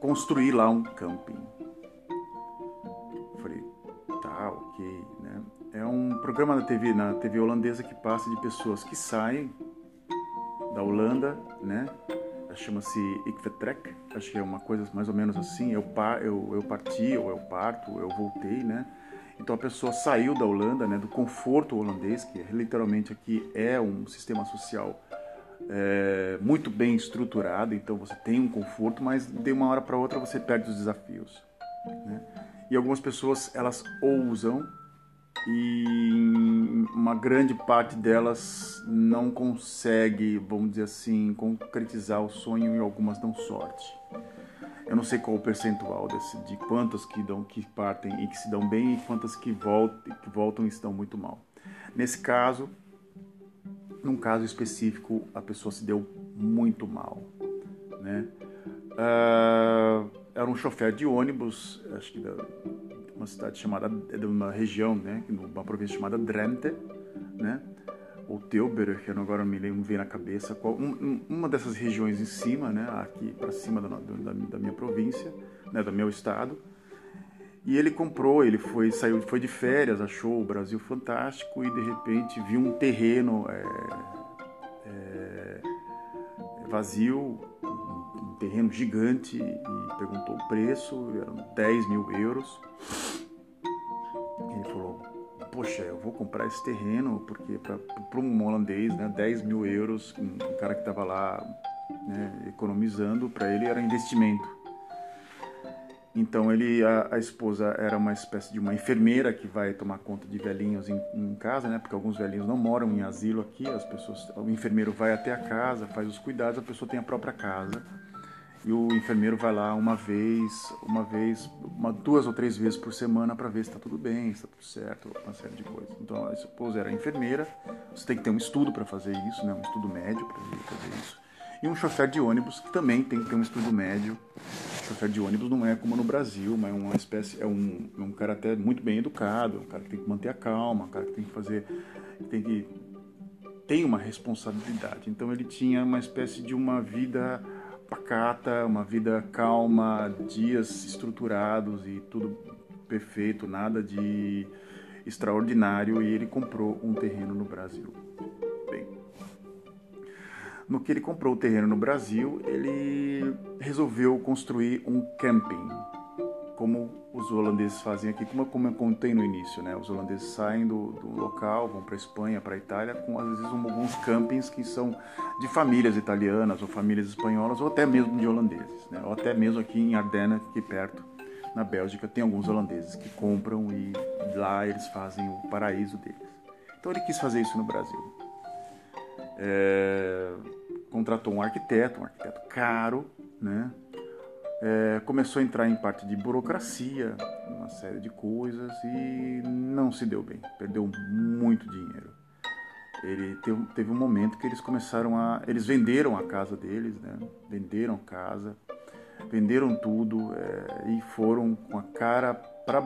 construir 0.00 0.52
lá 0.52 0.68
um 0.68 0.82
camping. 0.82 1.38
falei, 3.40 3.64
tá, 4.22 4.50
ok, 4.50 5.04
né? 5.20 5.42
É 5.72 5.84
um 5.84 6.18
programa 6.20 6.56
na 6.56 6.62
TV, 6.62 6.92
na 6.92 7.14
TV 7.14 7.38
holandesa 7.38 7.82
que 7.82 7.94
passa 7.94 8.28
de 8.28 8.40
pessoas 8.40 8.84
que 8.84 8.96
saem 8.96 9.52
da 10.74 10.82
Holanda, 10.82 11.38
né? 11.62 11.86
chama-se 12.54 13.00
Ikvetrek, 13.26 13.94
acho 14.14 14.30
que 14.30 14.38
é 14.38 14.42
uma 14.42 14.60
coisa 14.60 14.88
mais 14.92 15.08
ou 15.08 15.14
menos 15.14 15.36
assim, 15.36 15.72
eu, 15.72 15.84
eu, 16.20 16.50
eu 16.54 16.62
parti, 16.62 17.16
ou 17.16 17.30
eu 17.30 17.38
parto, 17.38 17.98
eu 17.98 18.08
voltei, 18.08 18.62
né? 18.62 18.86
Então 19.40 19.54
a 19.54 19.58
pessoa 19.58 19.92
saiu 19.92 20.34
da 20.34 20.44
Holanda, 20.44 20.86
né, 20.86 20.98
do 20.98 21.08
conforto 21.08 21.76
holandês, 21.76 22.24
que 22.24 22.42
literalmente 22.52 23.12
aqui 23.12 23.50
é 23.54 23.80
um 23.80 24.06
sistema 24.06 24.44
social 24.44 25.00
é, 25.68 26.38
muito 26.40 26.70
bem 26.70 26.94
estruturado, 26.94 27.74
então 27.74 27.96
você 27.96 28.14
tem 28.14 28.40
um 28.40 28.48
conforto, 28.48 29.02
mas 29.02 29.26
de 29.26 29.52
uma 29.52 29.68
hora 29.68 29.80
para 29.80 29.96
outra 29.96 30.18
você 30.18 30.38
perde 30.38 30.70
os 30.70 30.76
desafios. 30.76 31.42
Né? 32.06 32.20
E 32.70 32.76
algumas 32.76 33.00
pessoas 33.00 33.54
elas 33.54 33.82
ousam 34.02 34.66
e 35.46 36.86
uma 36.94 37.14
grande 37.14 37.54
parte 37.54 37.96
delas 37.96 38.82
não 38.86 39.30
consegue, 39.30 40.38
vamos 40.38 40.70
dizer 40.70 40.82
assim, 40.82 41.32
concretizar 41.34 42.22
o 42.22 42.28
sonho 42.28 42.76
e 42.76 42.78
algumas 42.78 43.18
dão 43.18 43.34
sorte. 43.34 43.84
Eu 44.90 44.96
não 44.96 45.04
sei 45.04 45.20
qual 45.20 45.36
o 45.36 45.40
percentual 45.40 46.08
desse, 46.08 46.36
de 46.46 46.56
quantas 46.56 47.06
que 47.06 47.22
dão 47.22 47.44
que 47.44 47.64
partem 47.64 48.24
e 48.24 48.26
que 48.26 48.36
se 48.36 48.50
dão 48.50 48.68
bem 48.68 48.96
e 48.96 49.00
quantas 49.02 49.36
que 49.36 49.52
voltam, 49.52 50.16
que 50.16 50.28
voltam 50.28 50.66
e 50.66 50.70
se 50.72 50.82
dão 50.82 50.92
muito 50.92 51.16
mal. 51.16 51.46
Nesse 51.94 52.18
caso, 52.18 52.68
num 54.02 54.16
caso 54.16 54.44
específico, 54.44 55.28
a 55.32 55.40
pessoa 55.40 55.70
se 55.70 55.84
deu 55.84 56.04
muito 56.34 56.88
mal, 56.88 57.22
né? 58.00 58.26
Uh, 58.90 60.10
era 60.34 60.50
um 60.50 60.56
chofer 60.56 60.92
de 60.92 61.06
ônibus, 61.06 61.80
acho 61.96 62.10
que 62.10 62.18
da, 62.18 62.34
uma 63.14 63.28
cidade 63.28 63.60
chamada, 63.60 63.88
é 64.12 64.18
de 64.18 64.26
uma 64.26 64.50
região, 64.50 64.96
né, 64.96 65.22
uma 65.28 65.62
província 65.62 65.94
chamada 65.94 66.18
Drenthe, 66.18 66.74
né, 67.34 67.62
ou 68.30 68.38
Tilburg, 68.38 69.02
que 69.02 69.10
agora 69.10 69.44
me 69.44 69.58
lembro, 69.58 69.82
vem 69.82 69.98
na 69.98 70.04
cabeça, 70.04 70.54
qual, 70.54 70.74
um, 70.74 71.20
uma 71.28 71.48
dessas 71.48 71.74
regiões 71.74 72.20
em 72.20 72.24
cima, 72.24 72.70
né, 72.70 72.88
aqui 73.02 73.32
para 73.32 73.50
cima 73.50 73.80
da, 73.80 73.88
da, 73.88 74.32
da, 74.32 74.56
minha 74.56 74.72
província, 74.72 75.34
né, 75.72 75.82
do 75.82 75.92
meu 75.92 76.08
estado, 76.08 76.56
e 77.66 77.76
ele 77.76 77.90
comprou, 77.90 78.44
ele 78.44 78.56
foi 78.56 78.92
saiu, 78.92 79.20
foi 79.22 79.40
de 79.40 79.48
férias, 79.48 80.00
achou 80.00 80.40
o 80.40 80.44
Brasil 80.44 80.78
fantástico 80.78 81.64
e 81.64 81.74
de 81.74 81.80
repente 81.80 82.40
viu 82.42 82.60
um 82.60 82.70
terreno 82.70 83.46
é, 83.48 83.64
é, 84.86 85.60
vazio, 86.68 87.40
um, 87.64 87.66
um 87.66 88.36
terreno 88.38 88.70
gigante 88.70 89.38
e 89.38 89.98
perguntou 89.98 90.36
o 90.36 90.48
preço, 90.48 91.10
eram 91.20 91.34
10 91.56 91.88
mil 91.88 92.12
euros 92.12 92.60
poxa, 95.60 95.82
eu 95.82 95.98
vou 95.98 96.10
comprar 96.10 96.46
esse 96.46 96.64
terreno 96.64 97.22
porque 97.28 97.58
para 97.58 98.18
um 98.18 98.46
holandês, 98.46 98.96
né, 98.96 99.12
10 99.14 99.42
mil 99.42 99.66
euros, 99.66 100.14
um, 100.18 100.36
um 100.42 100.56
cara 100.58 100.72
que 100.72 100.80
estava 100.80 101.04
lá 101.04 101.46
né, 102.08 102.46
economizando, 102.48 103.28
para 103.28 103.54
ele 103.54 103.66
era 103.66 103.78
investimento. 103.78 104.48
Então 106.16 106.50
ele, 106.50 106.82
a, 106.82 107.08
a, 107.10 107.18
esposa 107.18 107.76
era 107.78 107.98
uma 107.98 108.14
espécie 108.14 108.50
de 108.50 108.58
uma 108.58 108.72
enfermeira 108.72 109.34
que 109.34 109.46
vai 109.46 109.74
tomar 109.74 109.98
conta 109.98 110.26
de 110.26 110.38
velhinhos 110.38 110.88
em, 110.88 110.98
em, 111.12 111.34
casa, 111.34 111.68
né? 111.68 111.78
Porque 111.78 111.94
alguns 111.94 112.16
velhinhos 112.16 112.46
não 112.46 112.56
moram 112.56 112.90
em 112.92 113.02
asilo 113.02 113.42
aqui. 113.42 113.68
As 113.68 113.84
pessoas, 113.84 114.32
o 114.34 114.48
enfermeiro 114.48 114.92
vai 114.92 115.12
até 115.12 115.30
a 115.30 115.36
casa, 115.36 115.86
faz 115.88 116.08
os 116.08 116.18
cuidados, 116.18 116.58
a 116.58 116.62
pessoa 116.62 116.90
tem 116.90 116.98
a 116.98 117.02
própria 117.02 117.34
casa 117.34 117.82
e 118.64 118.72
o 118.72 118.92
enfermeiro 118.92 119.36
vai 119.36 119.54
lá 119.54 119.74
uma 119.74 119.96
vez, 119.96 120.72
uma 120.82 121.02
vez, 121.02 121.50
uma, 121.62 121.92
duas 121.92 122.26
ou 122.26 122.32
três 122.32 122.56
vezes 122.56 122.78
por 122.78 122.92
semana 122.92 123.34
para 123.34 123.48
ver 123.48 123.64
se 123.64 123.70
está 123.70 123.80
tudo 123.80 123.96
bem, 123.96 124.34
se 124.34 124.44
está 124.44 124.48
tudo 124.48 124.64
certo, 124.64 125.10
uma 125.24 125.32
série 125.32 125.54
de 125.54 125.62
coisas. 125.62 125.94
Então 126.00 126.26
a 126.26 126.32
esposa 126.32 126.80
era 126.80 126.92
enfermeira. 126.92 127.48
Você 127.94 128.06
tem 128.06 128.16
que 128.16 128.22
ter 128.22 128.30
um 128.30 128.36
estudo 128.36 128.72
para 128.72 128.84
fazer 128.84 129.16
isso, 129.28 129.44
né? 129.46 129.54
Um 129.54 129.62
estudo 129.62 129.88
médio 129.88 130.26
para 130.26 130.38
fazer 130.38 130.94
isso 131.00 131.20
e 131.62 131.68
um 131.68 131.74
chofer 131.74 132.08
de 132.08 132.20
ônibus 132.20 132.60
que 132.60 132.72
também 132.72 133.02
tem 133.02 133.22
que 133.22 133.28
ter 133.28 133.34
um 133.34 133.42
estudo 133.42 133.72
médio. 133.72 134.16
O 134.36 134.88
chofer 134.88 135.08
de 135.08 135.20
ônibus 135.20 135.50
não 135.50 135.64
é 135.66 135.76
como 135.76 135.94
no 135.94 136.02
Brasil, 136.02 136.56
mas 136.56 136.70
é 136.70 136.76
uma 136.76 136.96
espécie, 136.96 137.40
é 137.40 137.46
um, 137.46 137.88
é 137.98 138.00
um 138.00 138.12
cara 138.12 138.32
até 138.32 138.56
muito 138.56 138.82
bem 138.82 138.98
educado, 138.98 139.60
um 139.60 139.64
cara 139.64 139.82
que 139.82 139.90
tem 139.90 140.00
que 140.00 140.08
manter 140.08 140.30
a 140.30 140.34
calma, 140.34 140.86
um 140.86 140.88
cara 140.88 141.04
que 141.04 141.12
tem 141.12 141.24
que 141.24 141.30
fazer, 141.30 141.64
tem 142.30 142.42
que 142.42 142.66
tem 143.66 143.84
uma 143.84 143.98
responsabilidade. 143.98 145.08
Então 145.08 145.32
ele 145.32 145.44
tinha 145.44 145.84
uma 145.84 145.98
espécie 145.98 146.42
de 146.42 146.54
uma 146.54 146.80
vida 146.80 147.40
pacata, 147.90 148.64
uma 148.64 148.84
vida 148.84 149.22
calma, 149.32 150.14
dias 150.28 150.84
estruturados 150.84 151.84
e 151.86 152.00
tudo 152.08 152.38
perfeito, 152.88 153.48
nada 153.48 153.82
de 153.82 154.46
extraordinário 155.04 156.00
e 156.00 156.06
ele 156.06 156.26
comprou 156.26 156.80
um 156.82 156.94
terreno 156.94 157.34
no 157.34 157.44
Brasil. 157.44 157.92
No 160.70 160.78
que 160.78 160.92
ele 160.92 161.00
comprou 161.00 161.34
o 161.34 161.36
terreno 161.36 161.66
no 161.66 161.74
Brasil, 161.74 162.40
ele 162.46 163.34
resolveu 163.58 164.16
construir 164.20 164.80
um 164.86 165.04
camping, 165.18 165.68
como 166.60 166.90
os 167.14 167.32
holandeses 167.32 167.80
fazem 167.80 168.10
aqui, 168.10 168.26
como, 168.26 168.68
eu 168.68 168.74
contei 168.74 169.14
no 169.14 169.24
início, 169.24 169.62
né? 169.62 169.74
Os 169.74 169.88
holandeses 169.88 170.28
saem 170.32 170.66
do, 170.66 170.92
do 170.92 171.08
local, 171.18 171.66
vão 171.66 171.80
para 171.80 171.94
a 171.94 171.96
Espanha, 171.96 172.38
para 172.38 172.54
a 172.54 172.58
Itália, 172.58 172.94
com 172.94 173.18
às 173.18 173.26
vezes 173.26 173.46
alguns 173.46 173.94
campings 174.04 174.50
que 174.50 174.62
são 174.62 174.94
de 175.40 175.48
famílias 175.48 175.96
italianas 175.96 176.60
ou 176.60 176.68
famílias 176.68 177.06
espanholas 177.06 177.62
ou 177.62 177.68
até 177.68 177.86
mesmo 177.86 178.14
de 178.18 178.26
holandeses, 178.26 178.86
né? 178.90 179.00
Ou 179.02 179.14
até 179.14 179.32
mesmo 179.32 179.58
aqui 179.58 179.80
em 179.80 179.94
Ardenna, 179.94 180.36
aqui 180.36 180.60
perto, 180.60 181.02
na 181.56 181.64
Bélgica, 181.64 182.06
tem 182.06 182.20
alguns 182.22 182.46
holandeses 182.46 182.94
que 182.94 183.08
compram 183.08 183.72
e 183.72 183.94
lá 184.36 184.66
eles 184.66 184.86
fazem 184.88 185.26
o 185.26 185.48
paraíso 185.48 185.96
deles. 185.96 186.28
Então 186.78 186.92
ele 186.92 187.00
quis 187.00 187.18
fazer 187.18 187.40
isso 187.40 187.56
no 187.56 187.64
Brasil. 187.64 188.14
É 189.38 190.30
contratou 190.90 191.32
um 191.32 191.40
arquiteto, 191.40 192.00
um 192.00 192.04
arquiteto 192.04 192.40
caro, 192.48 193.06
né? 193.40 193.70
É, 194.62 195.00
começou 195.06 195.40
a 195.40 195.42
entrar 195.42 195.68
em 195.68 195.76
parte 195.76 196.06
de 196.06 196.14
burocracia, 196.14 197.16
uma 197.48 197.68
série 197.70 197.98
de 197.98 198.10
coisas 198.10 198.70
e 198.84 199.42
não 199.46 199.90
se 199.90 200.04
deu 200.04 200.22
bem, 200.22 200.40
perdeu 200.58 200.86
muito 201.08 201.68
dinheiro. 201.70 202.10
Ele 203.02 203.36
teve, 203.36 203.66
teve 203.74 203.90
um 203.90 203.94
momento 203.94 204.36
que 204.36 204.46
eles 204.46 204.60
começaram 204.60 205.16
a, 205.16 205.42
eles 205.48 205.66
venderam 205.66 206.18
a 206.18 206.24
casa 206.24 206.56
deles, 206.56 207.00
né? 207.00 207.18
Venderam 207.48 207.96
casa, 207.96 208.54
venderam 209.30 209.74
tudo 209.76 210.34
é, 210.34 210.90
e 210.90 211.00
foram 211.14 211.54
com 211.54 211.78
a 211.78 211.82
cara 211.82 212.34
para 212.34 212.80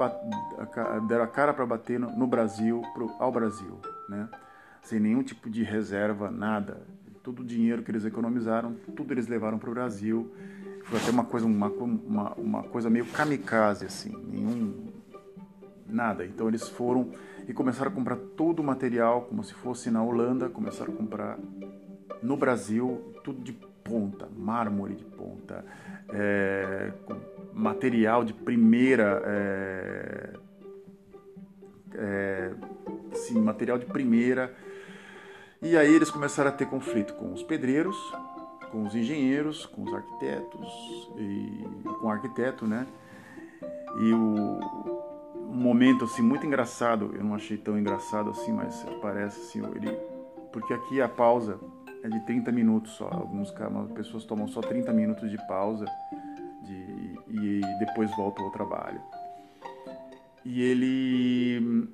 deram 1.08 1.24
a 1.24 1.26
cara 1.26 1.52
para 1.52 1.66
bater 1.66 1.98
no, 1.98 2.16
no 2.16 2.28
Brasil, 2.28 2.82
pro, 2.94 3.10
ao 3.18 3.32
Brasil, 3.32 3.80
né? 4.08 4.28
Sem 4.80 5.00
nenhum 5.00 5.24
tipo 5.24 5.50
de 5.50 5.64
reserva, 5.64 6.30
nada 6.30 6.80
todo 7.24 7.40
o 7.40 7.44
dinheiro 7.44 7.82
que 7.82 7.90
eles 7.90 8.04
economizaram, 8.04 8.74
tudo 8.94 9.12
eles 9.12 9.26
levaram 9.26 9.58
para 9.58 9.70
o 9.70 9.72
Brasil. 9.72 10.30
Foi 10.94 11.02
até 11.02 11.10
uma 11.10 11.24
coisa, 11.24 11.44
uma, 11.44 11.66
uma, 11.66 12.32
uma 12.34 12.62
coisa 12.62 12.88
meio 12.88 13.04
kamikaze, 13.06 13.84
assim, 13.84 14.16
nenhum. 14.30 14.92
nada. 15.88 16.24
Então 16.24 16.46
eles 16.46 16.68
foram 16.68 17.10
e 17.48 17.52
começaram 17.52 17.90
a 17.90 17.94
comprar 17.94 18.14
todo 18.14 18.60
o 18.60 18.62
material, 18.62 19.22
como 19.22 19.42
se 19.42 19.52
fosse 19.54 19.90
na 19.90 20.04
Holanda, 20.04 20.48
começaram 20.48 20.94
a 20.94 20.96
comprar 20.96 21.36
no 22.22 22.36
Brasil, 22.36 23.12
tudo 23.24 23.42
de 23.42 23.52
ponta, 23.82 24.28
mármore 24.36 24.94
de 24.94 25.04
ponta, 25.04 25.64
é, 26.10 26.92
material 27.52 28.22
de 28.22 28.32
primeira. 28.32 29.20
É, 29.26 30.30
é, 31.96 32.52
sim, 33.14 33.40
material 33.40 33.78
de 33.78 33.86
primeira 33.86 34.54
e 35.64 35.78
aí 35.78 35.94
eles 35.94 36.10
começaram 36.10 36.50
a 36.50 36.52
ter 36.52 36.66
conflito 36.66 37.14
com 37.14 37.32
os 37.32 37.42
pedreiros, 37.42 37.96
com 38.74 38.82
os 38.82 38.96
engenheiros, 38.96 39.64
com 39.66 39.84
os 39.84 39.94
arquitetos 39.94 41.08
e 41.16 41.64
com 42.00 42.08
o 42.08 42.10
arquiteto, 42.10 42.66
né? 42.66 42.84
E 44.00 44.12
o 44.12 44.58
um 45.36 45.56
momento 45.56 46.04
assim 46.04 46.22
muito 46.22 46.44
engraçado, 46.44 47.14
eu 47.14 47.22
não 47.22 47.36
achei 47.36 47.56
tão 47.56 47.78
engraçado 47.78 48.30
assim, 48.30 48.52
mas 48.52 48.84
parece 49.00 49.40
assim, 49.40 49.64
ele 49.76 49.96
porque 50.52 50.74
aqui 50.74 51.00
a 51.00 51.08
pausa 51.08 51.60
é 52.02 52.08
de 52.08 52.18
30 52.26 52.50
minutos 52.50 52.92
só. 52.92 53.08
Algumas 53.12 53.52
pessoas 53.92 54.24
tomam 54.24 54.48
só 54.48 54.60
30 54.60 54.92
minutos 54.92 55.30
de 55.30 55.38
pausa 55.46 55.84
de, 56.64 57.20
e 57.28 57.60
depois 57.78 58.10
voltam 58.16 58.44
ao 58.44 58.50
trabalho. 58.50 59.00
E 60.44 60.60
ele 60.60 61.88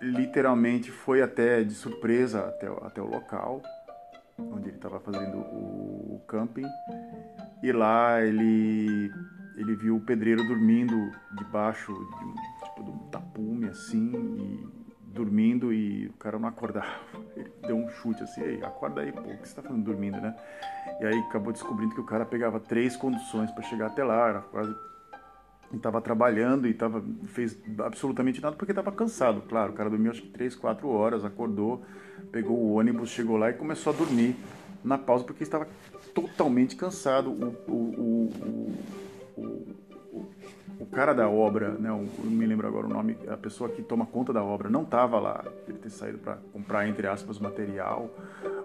literalmente 0.00 0.90
foi 0.90 1.20
até 1.20 1.62
de 1.62 1.74
surpresa 1.74 2.40
até, 2.40 2.66
até 2.66 3.02
o 3.02 3.06
local 3.06 3.60
onde 4.52 4.68
ele 4.68 4.76
estava 4.76 5.00
fazendo 5.00 5.38
o, 5.38 5.79
camping 6.30 6.66
e 7.62 7.72
lá 7.72 8.22
ele 8.22 9.12
ele 9.56 9.74
viu 9.74 9.96
o 9.96 10.00
pedreiro 10.00 10.46
dormindo 10.46 11.10
debaixo 11.32 11.92
de 11.92 12.24
um 12.24 12.34
tipo 12.64 12.84
de 12.84 12.90
um 12.90 12.98
tapume 13.10 13.68
assim 13.68 14.12
e 14.14 14.80
dormindo 15.12 15.72
e 15.72 16.06
o 16.06 16.12
cara 16.14 16.38
não 16.38 16.48
acordava. 16.48 16.86
Ele 17.36 17.50
deu 17.66 17.76
um 17.76 17.88
chute 17.88 18.22
assim, 18.22 18.40
Ei, 18.42 18.62
acorda 18.62 19.00
aí, 19.00 19.12
pô, 19.12 19.20
o 19.20 19.24
que 19.24 19.36
você 19.38 19.42
está 19.42 19.60
fazendo 19.60 19.82
dormindo, 19.82 20.20
né? 20.20 20.34
E 21.00 21.04
aí 21.04 21.18
acabou 21.18 21.52
descobrindo 21.52 21.94
que 21.94 22.00
o 22.00 22.04
cara 22.04 22.24
pegava 22.24 22.60
três 22.60 22.96
conduções 22.96 23.50
para 23.50 23.62
chegar 23.64 23.86
até 23.86 24.04
lá, 24.04 24.28
era 24.28 24.40
quase 24.40 24.72
estava 25.72 26.00
trabalhando 26.00 26.66
e 26.66 26.74
tava, 26.74 27.02
fez 27.28 27.56
absolutamente 27.78 28.40
nada 28.40 28.56
porque 28.56 28.72
estava 28.72 28.90
cansado, 28.90 29.42
claro. 29.42 29.72
O 29.72 29.74
cara 29.74 29.90
dormiu 29.90 30.10
acho 30.10 30.22
que 30.22 30.28
3, 30.28 30.54
4 30.56 30.88
horas, 30.88 31.24
acordou, 31.24 31.84
pegou 32.32 32.56
o 32.56 32.74
ônibus, 32.74 33.10
chegou 33.10 33.36
lá 33.36 33.50
e 33.50 33.54
começou 33.54 33.92
a 33.92 33.96
dormir 33.96 34.36
na 34.82 34.98
pausa 34.98 35.24
porque 35.24 35.42
estava 35.42 35.68
totalmente 36.14 36.76
cansado. 36.76 37.30
O, 37.30 37.72
o, 37.72 38.32
o, 39.36 39.76
o, 40.80 40.86
cara 40.86 41.12
da 41.12 41.28
obra, 41.28 41.70
né, 41.70 41.88
não 41.88 42.30
me 42.30 42.46
lembro 42.46 42.66
agora 42.66 42.86
o 42.86 42.90
nome, 42.90 43.16
a 43.28 43.36
pessoa 43.36 43.70
que 43.70 43.82
toma 43.82 44.06
conta 44.06 44.32
da 44.32 44.42
obra 44.42 44.68
não 44.68 44.82
estava 44.82 45.20
lá, 45.20 45.44
ele 45.68 45.78
ter 45.78 45.90
saído 45.90 46.18
para 46.18 46.36
comprar, 46.52 46.88
entre 46.88 47.06
aspas, 47.06 47.38
material 47.38 48.10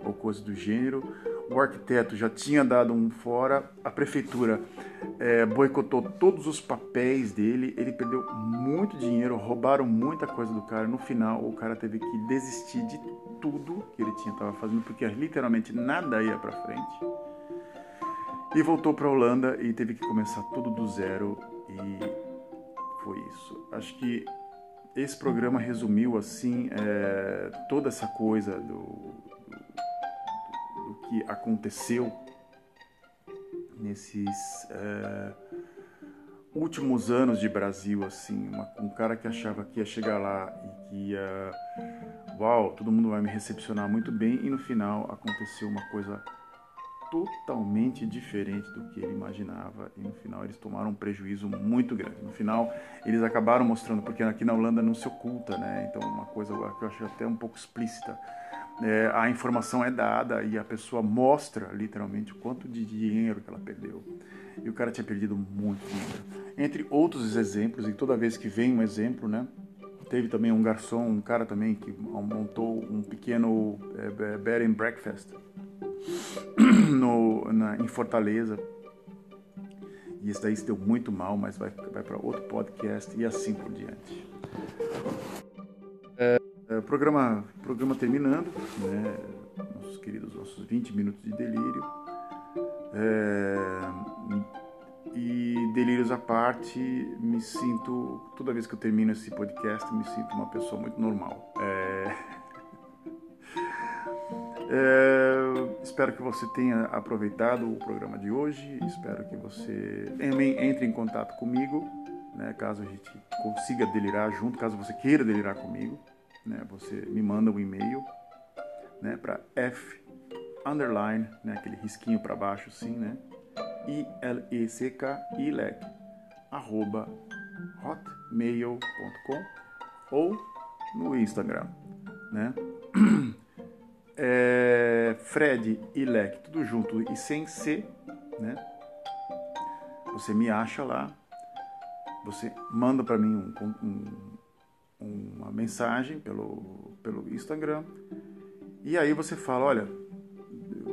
ou 0.03 0.11
coisa 0.13 0.41
do 0.41 0.53
gênero 0.55 1.03
o 1.49 1.59
arquiteto 1.59 2.15
já 2.15 2.29
tinha 2.29 2.63
dado 2.63 2.93
um 2.93 3.09
fora, 3.09 3.69
a 3.83 3.91
prefeitura 3.91 4.61
é, 5.19 5.45
boicotou 5.45 6.01
todos 6.01 6.47
os 6.47 6.59
papéis 6.59 7.31
dele, 7.31 7.73
ele 7.77 7.91
perdeu 7.91 8.25
muito 8.33 8.97
dinheiro, 8.97 9.35
roubaram 9.37 9.85
muita 9.85 10.25
coisa 10.25 10.51
do 10.51 10.61
cara. 10.63 10.87
No 10.87 10.97
final, 10.97 11.45
o 11.45 11.53
cara 11.53 11.75
teve 11.75 11.99
que 11.99 12.17
desistir 12.27 12.85
de 12.87 12.99
tudo 13.41 13.83
que 13.95 14.01
ele 14.01 14.11
tinha 14.15 14.33
estava 14.33 14.53
fazendo, 14.53 14.81
porque 14.81 15.05
literalmente 15.07 15.71
nada 15.73 16.21
ia 16.23 16.37
para 16.37 16.51
frente. 16.51 16.99
E 18.55 18.61
voltou 18.61 18.93
para 18.93 19.05
a 19.05 19.11
Holanda 19.11 19.61
e 19.61 19.73
teve 19.73 19.95
que 19.95 19.99
começar 19.99 20.41
tudo 20.53 20.69
do 20.69 20.87
zero 20.87 21.37
e 21.67 21.99
foi 23.03 23.19
isso. 23.27 23.67
Acho 23.73 23.93
que 23.97 24.23
esse 24.95 25.17
programa 25.17 25.59
resumiu 25.59 26.17
assim 26.17 26.69
é, 26.71 27.51
toda 27.67 27.89
essa 27.89 28.07
coisa 28.07 28.57
do 28.57 29.13
que 31.09 31.21
aconteceu 31.27 32.09
nesses 33.77 34.65
é, 34.69 35.33
últimos 36.53 37.11
anos 37.11 37.41
de 37.41 37.49
Brasil, 37.49 38.05
assim, 38.05 38.47
uma, 38.47 38.71
um 38.79 38.89
cara 38.89 39.17
que 39.17 39.27
achava 39.27 39.65
que 39.65 39.79
ia 39.79 39.85
chegar 39.85 40.17
lá 40.17 40.49
e 40.63 40.89
que 40.89 40.95
ia, 41.11 41.51
uau, 42.39 42.71
todo 42.71 42.89
mundo 42.89 43.09
vai 43.09 43.21
me 43.21 43.29
recepcionar 43.29 43.89
muito 43.89 44.13
bem 44.13 44.39
e 44.45 44.49
no 44.49 44.57
final 44.57 45.11
aconteceu 45.11 45.67
uma 45.67 45.85
coisa 45.89 46.23
totalmente 47.09 48.05
diferente 48.05 48.67
do 48.71 48.89
que 48.89 48.99
ele 48.99 49.13
imaginava 49.13 49.91
e 49.97 50.01
no 50.01 50.11
final 50.13 50.43
eles 50.43 50.57
tomaram 50.57 50.89
um 50.89 50.95
prejuízo 50.95 51.47
muito 51.47 51.95
grande. 51.95 52.17
No 52.23 52.31
final 52.31 52.73
eles 53.05 53.23
acabaram 53.23 53.65
mostrando, 53.65 54.01
porque 54.01 54.23
aqui 54.23 54.43
na 54.43 54.53
Holanda 54.53 54.81
não 54.81 54.93
se 54.93 55.07
oculta, 55.07 55.57
né? 55.57 55.89
Então 55.89 56.07
uma 56.07 56.25
coisa 56.25 56.53
que 56.53 56.83
eu 56.83 56.87
acho 56.87 57.05
até 57.05 57.25
um 57.25 57.35
pouco 57.35 57.57
explícita 57.57 58.17
é, 58.81 59.09
a 59.13 59.29
informação 59.29 59.83
é 59.83 59.91
dada 59.91 60.43
e 60.43 60.57
a 60.57 60.63
pessoa 60.63 61.01
mostra 61.01 61.69
literalmente 61.73 62.33
o 62.33 62.35
quanto 62.35 62.67
de 62.67 62.83
dinheiro 62.83 63.39
que 63.39 63.49
ela 63.49 63.59
perdeu. 63.59 64.03
E 64.61 64.69
o 64.69 64.73
cara 64.73 64.91
tinha 64.91 65.05
perdido 65.05 65.35
muito 65.35 65.79
dinheiro. 65.87 66.53
Entre 66.57 66.85
outros 66.89 67.35
exemplos, 67.35 67.87
e 67.87 67.93
toda 67.93 68.17
vez 68.17 68.37
que 68.37 68.47
vem 68.47 68.73
um 68.73 68.81
exemplo, 68.81 69.27
né? 69.27 69.47
Teve 70.09 70.27
também 70.27 70.51
um 70.51 70.61
garçom, 70.61 71.07
um 71.07 71.21
cara 71.21 71.45
também 71.45 71.73
que 71.73 71.91
montou 71.91 72.83
um 72.83 73.01
pequeno 73.01 73.79
é, 73.97 74.37
bed 74.37 74.65
and 74.65 74.73
breakfast 74.73 75.29
no, 76.91 77.51
na, 77.51 77.77
em 77.77 77.87
Fortaleza. 77.87 78.59
e 80.21 80.29
esse 80.29 80.41
daí 80.41 80.55
se 80.55 80.65
deu 80.65 80.77
muito 80.77 81.11
mal, 81.11 81.37
mas 81.37 81.57
vai, 81.57 81.69
vai 81.69 82.03
para 82.03 82.17
outro 82.17 82.43
podcast 82.43 83.15
e 83.17 83.25
assim 83.25 83.53
por 83.53 83.71
diante. 83.71 84.27
É, 86.17 86.37
é, 86.69 86.81
programa, 86.81 87.43
programa 87.61 87.95
terminando, 87.95 88.47
né? 88.79 89.17
nossos 89.75 89.97
queridos, 89.97 90.35
nossos 90.35 90.65
20 90.65 90.95
minutos 90.95 91.21
de 91.21 91.31
delírio. 91.31 91.83
É, 92.93 93.55
e 95.13 95.71
delírios 95.73 96.11
à 96.11 96.17
parte, 96.17 96.79
me 97.19 97.39
sinto, 97.39 98.21
toda 98.35 98.53
vez 98.53 98.67
que 98.67 98.73
eu 98.73 98.79
termino 98.79 99.11
esse 99.11 99.31
podcast, 99.31 99.93
me 99.93 100.03
sinto 100.03 100.33
uma 100.35 100.47
pessoa 100.47 100.81
muito 100.81 100.99
normal. 100.99 101.53
É, 101.59 102.15
é, 104.69 105.24
espero 105.85 106.13
que 106.13 106.21
você 106.21 106.45
tenha 106.53 106.85
aproveitado 106.85 107.71
o 107.71 107.75
programa 107.77 108.17
de 108.17 108.31
hoje. 108.31 108.79
Espero 108.85 109.23
que 109.29 109.37
você 109.37 110.11
entre 110.59 110.85
em 110.85 110.91
contato 110.91 111.37
comigo, 111.37 111.87
né, 112.35 112.53
caso 112.53 112.81
a 112.81 112.85
gente 112.85 113.11
consiga 113.43 113.85
delirar 113.87 114.31
junto, 114.31 114.57
caso 114.57 114.75
você 114.75 114.93
queira 114.93 115.23
delirar 115.23 115.55
comigo. 115.55 115.99
Né, 116.45 116.61
você 116.69 116.95
me 117.07 117.21
manda 117.21 117.49
um 117.49 117.59
e-mail 117.59 118.03
né, 119.01 119.17
para 119.17 119.39
f 119.55 120.03
underline, 120.65 121.27
né, 121.43 121.55
aquele 121.57 121.75
risquinho 121.77 122.19
para 122.19 122.35
baixo, 122.35 122.71
sim, 122.71 122.95
né, 122.97 123.17
i 123.87 124.05
l 124.21 124.43
e 124.51 124.67
c 124.67 124.89
k 124.91 125.19
i 125.37 125.49
l 125.49 125.61
e 125.61 125.75
arroba 126.51 127.07
hotmail.com 127.83 129.45
ou 130.11 130.37
no 130.95 131.15
Instagram, 131.15 131.67
né? 132.31 132.53
É, 134.17 135.15
Fred 135.19 135.79
Ilek, 135.93 136.39
tudo 136.43 136.63
junto 136.65 137.01
e 137.11 137.15
sem 137.15 137.47
C, 137.47 137.85
né? 138.39 138.55
Você 140.13 140.33
me 140.33 140.49
acha 140.49 140.83
lá, 140.83 141.11
você 142.23 142.51
manda 142.71 143.03
para 143.03 143.17
mim 143.17 143.53
um, 143.61 143.73
um, 145.01 145.33
uma 145.37 145.51
mensagem 145.51 146.19
pelo, 146.19 146.97
pelo 147.03 147.27
Instagram 147.33 147.83
e 148.83 148.97
aí 148.97 149.13
você 149.13 149.35
fala, 149.35 149.65
olha, 149.65 149.87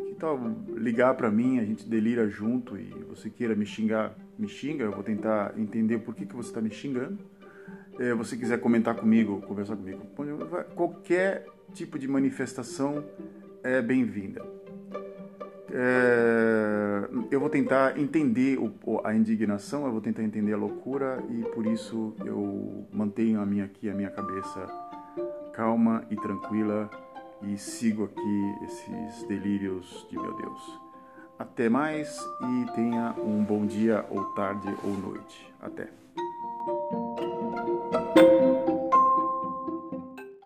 que 0.07 0.15
tal 0.15 0.39
ligar 0.77 1.15
para 1.15 1.31
mim, 1.31 1.59
a 1.59 1.65
gente 1.65 1.89
delira 1.89 2.29
junto 2.29 2.77
e 2.77 2.89
você 3.09 3.31
queira 3.31 3.55
me 3.55 3.67
xingar, 3.67 4.15
me 4.39 4.49
xinga, 4.49 4.85
eu 4.85 4.93
vou 4.93 5.03
tentar 5.03 5.53
entender 5.59 5.99
por 5.99 6.15
que, 6.15 6.27
que 6.27 6.35
você 6.35 6.49
está 6.49 6.61
me 6.61 6.71
xingando. 6.71 7.19
É, 7.99 8.15
você 8.15 8.37
quiser 8.37 8.59
comentar 8.59 8.95
comigo, 8.95 9.43
conversar 9.43 9.77
comigo, 9.77 10.01
qualquer 10.75 11.47
tipo 11.73 11.99
de 11.99 12.07
manifestação 12.07 13.05
é 13.63 13.81
bem-vinda. 13.81 14.43
É, 15.75 17.09
eu 17.31 17.41
vou 17.41 17.49
tentar 17.49 17.99
entender 17.99 18.59
o, 18.59 19.01
a 19.03 19.15
indignação, 19.15 19.87
eu 19.87 19.93
vou 19.93 20.03
tentar 20.03 20.23
entender 20.23 20.53
a 20.53 20.57
loucura 20.57 21.23
e 21.31 21.43
por 21.55 21.67
isso 21.67 22.15
eu 22.27 22.87
mantenho 22.93 23.41
a 23.41 23.47
minha 23.47 23.65
aqui 23.65 23.89
a 23.89 23.95
minha 23.95 24.11
cabeça 24.11 24.67
calma 25.55 26.05
e 26.11 26.17
tranquila 26.17 26.91
e 27.43 27.57
sigo 27.57 28.05
aqui 28.05 28.65
esses 28.65 29.27
delírios 29.27 30.07
de 30.11 30.19
meu 30.19 30.37
Deus. 30.37 30.81
Até 31.39 31.69
mais 31.69 32.17
e 32.19 32.73
tenha 32.75 33.15
um 33.19 33.43
bom 33.43 33.67
dia 33.67 34.05
ou 34.11 34.25
tarde 34.35 34.69
ou 34.85 34.93
noite. 34.93 35.53
Até. 35.61 36.02